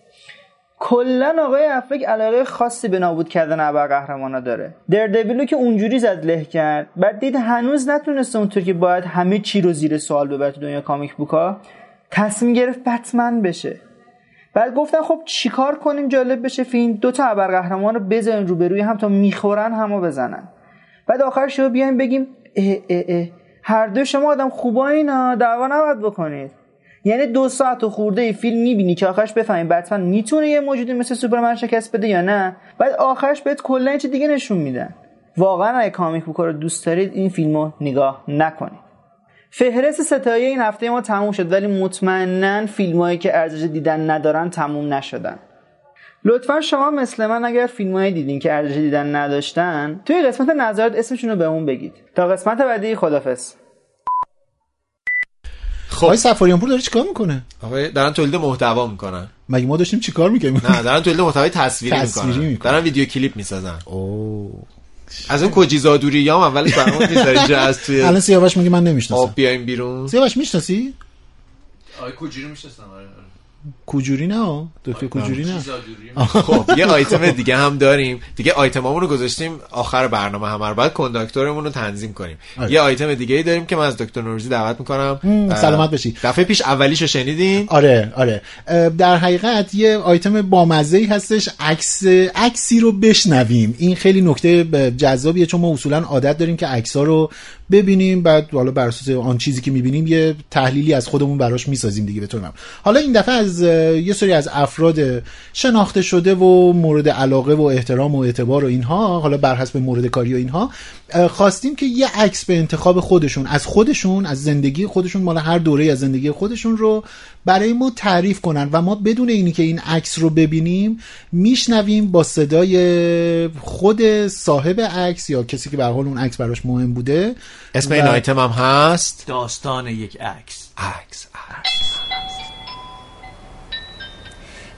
[0.79, 4.75] کلا آقای افلک علاقه خاصی به نابود کردن ابرقهرمانا داره.
[4.91, 9.39] Daredevil و که اونجوری زد له کرد بعد دید هنوز نتونسته اونطور که باید همه
[9.39, 11.57] چی رو زیر سوال ببره تو دنیا comic book ا.
[12.11, 13.81] تصمیم گرفت بتمن بشه.
[14.55, 18.97] بعد گفتن خب چیکار کنیم جالب بشه فیلم دو تا ابرقهرمان رو بذارین روبروی هم
[18.97, 20.49] تا می‌خورن همو بزنن.
[21.07, 23.27] بعد آخرش رو بیایم بگیم اه اه اه.
[23.63, 26.64] هر دو شما آدم خوبا اینا دعوا نباید بکنید.
[27.05, 30.93] یعنی دو ساعت و خورده ای فیلم می‌بینی که آخرش بفهمی بتمن می‌تونه یه موجودی
[30.93, 34.95] مثل سوپرمن شکست بده یا نه بعد آخرش بهت کلا چیز دیگه نشون میدن.
[35.37, 38.85] واقعا اگه کامیک بوکا رو دوست دارید این فیلمو نگاه نکنید.
[39.51, 44.95] فهرست ستایی این هفته ما تموم شد ولی مطمئنا فیلمایی که ارزش دیدن ندارن تموم
[44.95, 45.39] نشدن.
[46.25, 51.31] لطفا شما مثل من اگر فیلمایی دیدین که ارزش دیدن نداشتن توی قسمت نظرات اسمشون
[51.31, 51.93] رو بهمون بگید.
[52.15, 53.55] تا قسمت بعدی خدافظ
[55.95, 56.05] خب.
[56.05, 59.29] آقای سفاریان پور داره چیکار می‌کنه؟ آقای دارن تولید محتوا می‌کنن.
[59.49, 62.49] مگه ما داشتیم چیکار می‌کنیم نه دارن تولید محتوای تصویری, تصویری می‌کنن.
[62.49, 62.73] می‌کنن.
[62.73, 63.79] دارن ویدیو کلیپ می‌سازن.
[63.85, 64.63] اوه.
[65.29, 69.23] از اون کجیزادوری هم اولش برامون می‌ذاری اینجا از توی الان سیاوش میگه من نمی‌شناسم.
[69.23, 70.09] آب بیایم بیرون.
[70.09, 70.95] سیاوش می‌شناسی؟
[71.99, 73.07] آقای کوجی رو می‌شناسم آره.
[73.87, 76.25] کوجوری نه؟ دکتر کوجوری نه.
[76.25, 78.21] خب یه آیتم دیگه هم داریم.
[78.37, 79.53] دیگه آیتمامون رو گذاشتیم.
[79.71, 80.63] آخر برنامه هم.
[80.63, 82.37] رو بعد کنداکتورمون رو تنظیم کنیم.
[82.59, 82.73] آره.
[82.73, 85.21] یه آیتم دیگه ای داریم که من از دکتر نوروزی دعوت می‌کنم.
[85.55, 86.15] سلامت باشی.
[86.23, 88.43] دفعه پیش اولیشو شنیدین؟ آره آره.
[88.99, 91.49] در حقیقت یه آیتم بامزه ای هستش.
[91.61, 93.75] عکس عکسی رو بشنویم.
[93.79, 94.65] این خیلی نکته
[94.97, 97.31] جذابیه چون ما اصولا عادت داریم که عکس رو
[97.71, 98.23] ببینیم.
[98.23, 102.21] بعد حالا بر اساس آن چیزی که می‌بینیم یه تحلیلی از خودمون براش می‌سازیم دیگه
[102.21, 102.57] به طور معمول.
[102.83, 103.63] حالا این دفعه از
[104.05, 105.23] یه سری از افراد
[105.53, 110.07] شناخته شده و مورد علاقه و احترام و اعتبار و اینها حالا بر حسب مورد
[110.07, 110.71] کاری و اینها
[111.31, 115.85] خواستیم که یه عکس به انتخاب خودشون از خودشون از زندگی خودشون مال هر دوره
[115.93, 117.05] از زندگی خودشون رو
[117.45, 120.99] برای ما تعریف کنن و ما بدون اینی که این عکس رو ببینیم
[121.33, 126.95] میشنویم با صدای خود صاحب عکس یا کسی که به حال اون عکس براش مهم
[126.95, 127.35] بوده
[127.75, 131.27] اسم و- این آیتم هم هست؟ داستان یک عکس عکس.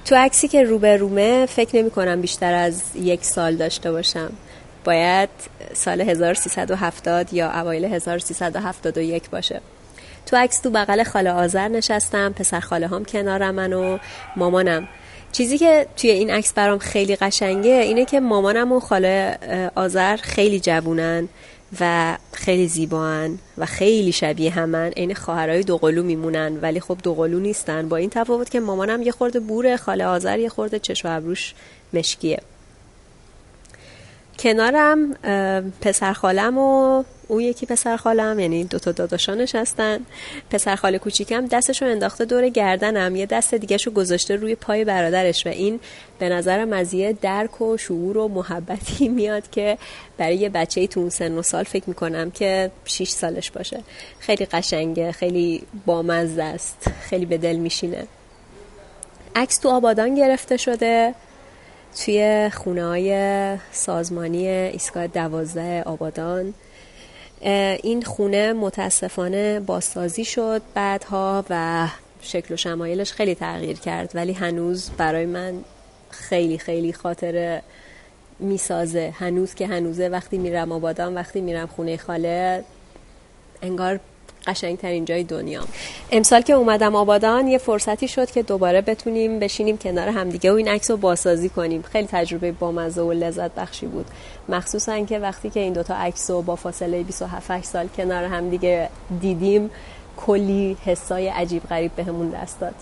[0.07, 4.33] تو عکسی که روبرومه فکر نمی کنم بیشتر از یک سال داشته باشم.
[4.85, 5.29] باید
[5.75, 9.61] سال 1370 یا اوایل 1371 باشه.
[10.27, 13.99] تو عکس تو بغل خاله آذر نشستم پسر خاله هم کنارم من و
[14.37, 14.89] مامانم.
[15.33, 19.39] چیزی که توی این عکس برام خیلی قشنگه اینه که مامانم و خاله
[19.75, 21.29] آذر خیلی جوونن.
[21.81, 24.91] و خیلی زیبان و خیلی شبیه همن.
[24.91, 27.89] عین خواهرای دوقلو میمونن ولی خب دوقلو نیستن.
[27.89, 31.55] با این تفاوت که مامانم یه خورده بوره خاله آذر یه خورده چشم و ابروش
[31.93, 32.41] مشکیه.
[34.39, 35.15] کنارم
[35.81, 40.01] پسر خالم و اون یکی پسر خالم یعنی دوتا داداشا نشستن
[40.51, 45.49] پسر خاله کوچیکم دستشو انداخته دور گردنم یه دست دیگهشو گذاشته روی پای برادرش و
[45.49, 45.81] این
[46.19, 49.79] به نظر مزیه درک و شعور و محبتی میاد که
[50.19, 53.83] برای یه بچه تو اون سن و سال فکر می‌کنم که 6 سالش باشه.
[54.19, 58.07] خیلی قشنگه خیلی بامزه است خیلی به دل میشینه.
[59.37, 61.15] عکس تو آبادان گرفته شده
[62.05, 66.55] توی خونه های سازمانی ایستگاه دوازده آبادان.
[67.83, 71.89] این خونه متاسفانه بازسازی شد بعدها و
[72.21, 75.55] شکل و شمایلش خیلی تغییر کرد ولی هنوز برای من
[76.11, 77.63] خیلی خیلی خاطر
[78.39, 79.15] می‌سازه.
[79.19, 82.65] هنوز که هنوزه وقتی میرم آبادان وقتی میرم خونه خاله
[83.63, 84.01] انگار
[84.47, 85.65] قشنگترین جای دنیا.
[86.13, 90.69] امسال که اومدم آبادان یه فرصتی شد که دوباره بتونیم بشینیم کنار همدیگه و این
[90.69, 91.83] عکس رو بازسازی کنیم.
[91.83, 94.07] خیلی تجربه بامزه و لذت بخشی بود.
[94.49, 98.89] مخصوصا که وقتی که این دوتا عکس رو با فاصله 27 سال کنار همدیگه
[99.21, 99.71] دیدیم
[100.17, 102.75] کلی حسای عجیب غریب بهمون دست داد.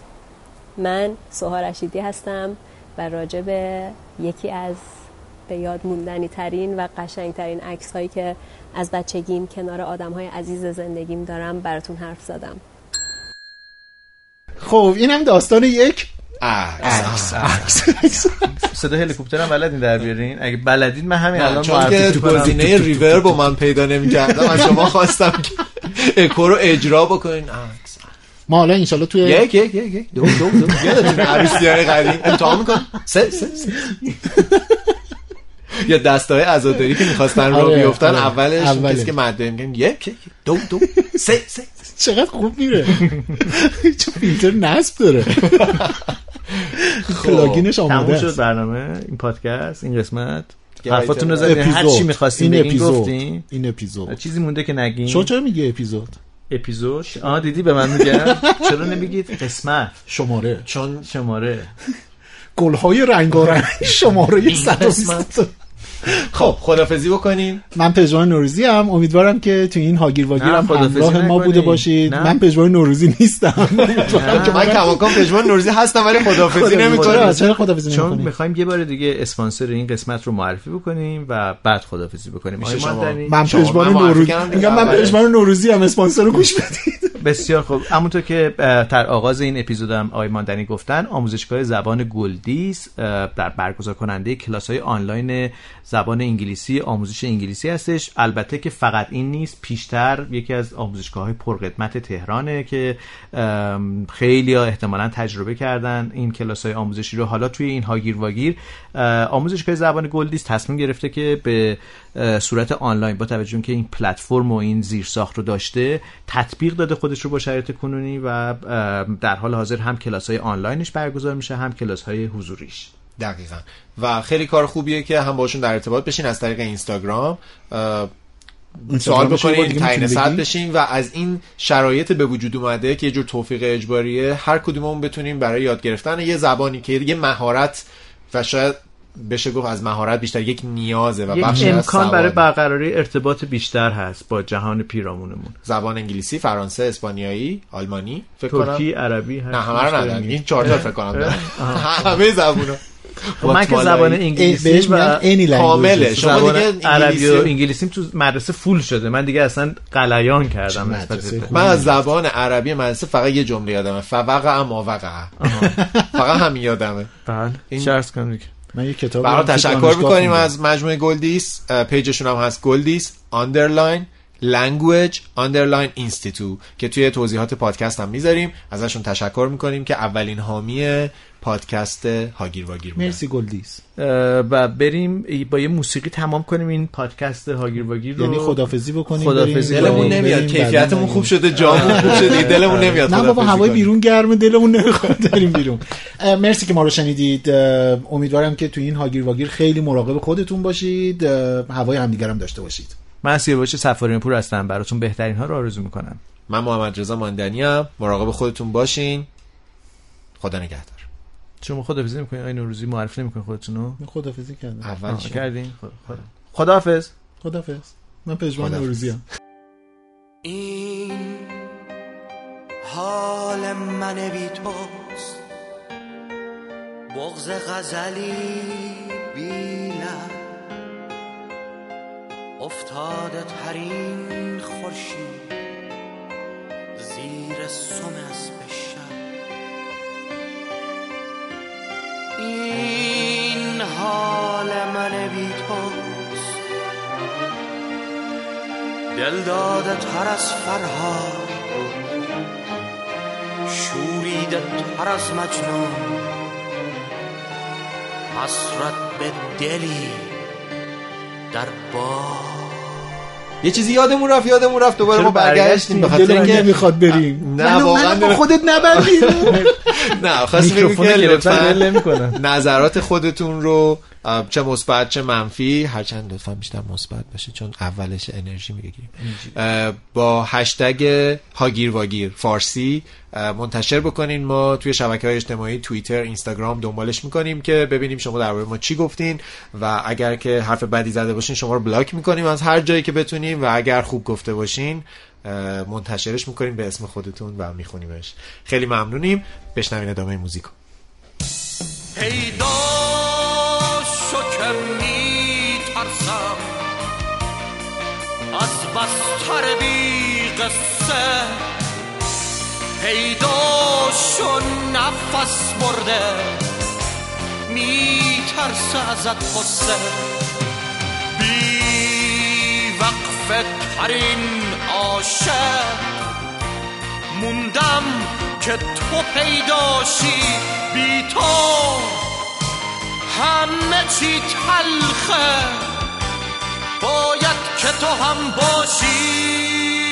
[0.77, 2.57] من سوها رشیدی هستم
[2.99, 3.91] و راجع به
[4.21, 4.75] یکی از
[5.49, 8.37] به یاد موندنی ترین و قشنگ ترین عکس هایی که
[8.75, 12.57] از بچگیم کنار آدم های عزیز زندگیم دارم براتون حرف زدم.
[14.57, 16.07] خب اینم داستان یک
[16.43, 18.27] عکس.
[18.83, 22.11] صدا هلیکوپتر هم بلدین در بیارین؟ اگه بلدین من همین الان چون که.
[22.11, 25.53] گزینه ریورب رو من پیدا نمی‌کردم از شما خواستم که
[26.25, 27.45] اکو رو اجرا بکنین.
[27.45, 27.99] عکس.
[28.49, 30.09] ما حالا انشالله توی یک یک یک یک.
[30.15, 30.67] دو دو دو.
[30.85, 32.21] یادتون عروسیان قدیم.
[32.25, 33.73] امتحان میکن سه سه سه.
[35.89, 38.27] یا دستای عزاداری که می‌خواستن رو آره، بیفتن آره.
[38.27, 38.95] اولش.
[38.95, 40.81] کسی که مده میگن یک یک دو دو
[41.19, 41.63] سه سه.
[41.99, 42.87] چقدر خوب میره.
[43.99, 45.25] چه فیلتر نصب داره.
[47.25, 48.21] پلاگینش آماده تموم است.
[48.21, 50.45] شد برنامه این پادکست این قسمت.
[50.83, 51.59] دیگه حرفاتون رو زدین.
[51.59, 51.99] هر اپیزود.
[51.99, 53.09] چی می‌خواستین این اپیزود.
[53.09, 54.19] این اپیزود.
[54.19, 55.07] چیزی مونده که نگین.
[55.07, 56.09] شما چرا میگه اپیزود؟
[56.51, 58.37] اپیزود؟ آه دیدی به من میگن.
[58.69, 59.91] چرا نمیگید؟ قسمت.
[60.07, 60.63] شماره.
[60.65, 61.67] چون شماره.
[62.57, 63.65] گلهای رنگارنگ.
[63.85, 65.41] شماره 120
[66.39, 70.67] خب خدافزی بکنیم من پژمان نوروزی هم امیدوارم که تو این هاگیر واگیر نه، هم
[70.67, 71.39] خداحافظی همراه ما.
[71.39, 72.15] بوده باشید.
[72.15, 73.69] من پژمان نوروزی نیستم.
[74.47, 77.33] که من کماکان پژمان نوروزی هستم ولی خدافزی نمی‌کنم.
[77.33, 82.31] چرا چون می‌خوایم یه بار دیگه اسپانسر این قسمت رو معرفی بکنیم و بعد خدافزی
[82.31, 82.61] بکنیم؟
[83.31, 85.01] من پژمان نوروزی میگم من اولش.
[85.01, 87.04] پژمان نوروزی هم اسپانسر رو گوش بدید.
[87.25, 87.83] بسیار خوب.
[87.91, 88.55] همونطور که
[88.91, 92.89] در آغاز این اپیزودم آقای ماندنی گفتن آموزشگاه زبان گلدیس
[93.37, 95.51] در برگزار کننده کلاس های آنلاین
[95.83, 98.11] زبان انگلیسی آموزش انگلیسی هستش.
[98.17, 102.99] البته که فقط این نیست پیشتر یکی از آموزشگاه های پرقدمت تهرانه که
[104.13, 107.25] خیلی ها احتمالا تجربه کردن این کلاس های آموزشی رو.
[107.25, 108.57] حالا توی این هاگیر واگیر
[108.95, 111.79] اه، آموزشگاه زبان گلدیس تصمیم گرفته که به
[112.41, 117.25] صورت آنلاین با توجه که این پلتفرم و این زیرساخت رو داشته تطبیق داده خودش
[117.25, 118.55] رو با شرایط کنونی و
[119.21, 122.89] در حال حاضر هم کلاس های آنلاینش برگزار میشه هم کلاس های حضوریش.
[123.21, 123.57] دقیقا.
[123.99, 127.39] و خیلی کار خوبیه که هم باشون در ارتباط بشین از طریق اینستاگرام.
[128.99, 133.25] سوال بکنین تعیین سطح بشین و از این شرایط به وجود اومده که یه جور
[133.25, 137.85] توفیق اجباریه هر کدوممون بتونیم برای یاد گرفتن یه زبانی که یه مهارت
[138.35, 138.75] و شاید
[139.31, 142.31] بشه گفت از مهارت بیشتر یک نیازه و یک بخشی از امکان برای.
[142.31, 145.55] برقراری ارتباط بیشتر هست با جهان پیرامونمون.
[145.63, 150.29] زبان انگلیسی فرانسه اسپانیایی آلمانی فکر ترکی کنم عربی نه همه رو داریم.
[150.29, 151.33] این چهار تا فکر کنم
[152.05, 152.75] همه زبونا
[153.43, 155.19] خب من که زبان انگلیسی و.
[155.59, 156.15] کامله.
[156.15, 159.09] شما دیگه عربی و انگلیسی- انگلیسیم تو مدرسه فول شده.
[159.09, 160.97] من دیگه اصلا قلیان کردم.
[161.51, 164.01] من از زبان عربی مدرسه فقط یه جمله یادمه.
[164.01, 165.25] فوقع ما وقع
[166.19, 167.05] فقط همین یادمه.
[167.27, 167.51] بله.
[167.69, 168.45] این- عرض کنم؟ دیگه
[168.75, 170.33] من یه کتاب برای تشکر می‌کنیم.
[170.33, 171.61] از مجموعه گلدیس
[171.91, 174.07] پیجشون هم هست گلدیس underline
[174.53, 178.53] language underline institute که توی توضیحات پادکست هم می‌ذاریم.
[178.71, 181.09] ازشون تشکر می‌کنیم که اولین حامی
[181.41, 183.07] پادکست هاگیر واگیر بودن.
[183.07, 183.81] مرسی گلدیس.
[184.51, 188.25] و بریم با یه موسیقی تمام کنیم این پادکست هاگیر واگیر رو.
[188.25, 189.61] یعنی خدافزی بکنیم بریم.
[189.61, 190.47] دلمون نمیاد.
[190.47, 191.07] کیفیتمون.
[191.07, 192.43] خوب شده جامون خوب شده.
[192.55, 193.71] دلمون نمیاد نه بابا هوای.
[193.71, 195.79] بیرون گرمه دلمون نمی‌خواد بریم بیرون.
[196.41, 197.51] مرسی که ما رو شنیدید.
[198.11, 201.23] امیدوارم که تو این هاگیر واگیر خیلی مراقب خودتون باشید.
[201.23, 203.04] هوای همدیگر هم داشته باشید.
[203.25, 204.69] من سیاوش سفاریان پور هستم.
[204.69, 206.19] براتون بهترین ها رو آرزو می‌کنم.
[206.49, 209.27] من محمد رضا ماندنی ام مراقب خودتون باشین.
[210.39, 211.07] خدا نگهدار.
[211.63, 214.81] شما خدافظی می‌کنین؟ آقای نوروزی معرفی نمی‌کنین خودتون رو؟ خدافزی کردم.
[214.81, 216.19] اول؟ کردین؟ خدا خدا
[216.53, 217.09] خداحافظ.
[217.43, 217.81] خدافز
[218.27, 218.75] من پژمان.
[218.75, 219.23] نوروزی هم
[220.43, 221.13] این
[222.85, 225.37] حال من بی توست.
[227.17, 228.33] بغز غزلی
[229.35, 230.44] بی لب.
[232.65, 235.53] افتاده ترین خورشید
[236.99, 238.51] زیر سم از
[242.39, 246.59] این حال من بی توست.
[249.17, 251.49] دل داده تر از فرهاد.
[253.69, 254.63] شوریده
[254.99, 255.95] تر از مجنون.
[258.37, 260.34] حسرت به دلی
[261.55, 262.55] در باد.
[263.65, 264.99] یه چیزی یادمون رفت یادمون رفت.
[264.99, 266.01] دوباره ما برگشتیم.
[266.01, 267.55] به؟ خاطر اینکه نمی‌خواد بریم.
[267.57, 269.11] نه، واقعا با خودت نبردی
[270.23, 272.03] نه بگیم میکروفون که گرفتن.
[272.43, 273.99] نظرات خودتون رو
[274.51, 275.85] چه مثبت چه منفی.
[275.85, 279.09] هرچند لطفا بیشتر مثبت باشه چون اولش انرژی می‌گیریم
[280.15, 283.03] با هشتگ هاگیر واگیر فارسی
[283.33, 284.45] منتشر بکنین.
[284.45, 288.95] ما توی شبکه های اجتماعی توییتر اینستاگرام دنبالش می‌کنیم که ببینیم شما درباره ما چی
[288.95, 289.41] گفتین.
[289.81, 293.13] و اگر که حرف بدی زده باشین شما رو بلاک می‌کنیم از هر جایی که
[293.13, 293.63] بتونیم.
[293.63, 295.05] و اگر خوب گفته باشین
[295.89, 298.33] منتشرش می‌کنیم به اسم خودتون و میخونیمش.
[298.65, 299.45] خیلی ممنونیم.
[299.77, 300.71] بشنوین ادامه موزیکو.
[308.95, 311.25] بستر بی قصه.
[313.03, 314.61] پیدا شو
[314.93, 316.35] نفس برده.
[317.69, 319.95] می ترسه ازت قصه
[321.39, 323.65] بی وقف
[323.97, 324.63] ترین
[324.93, 325.85] عاشق.
[327.41, 328.05] موندم
[328.61, 330.43] که تو پیداشی
[330.95, 331.41] بی تو.
[333.41, 335.94] همه چی تلخه.
[337.05, 340.04] باید که تو هم باشی.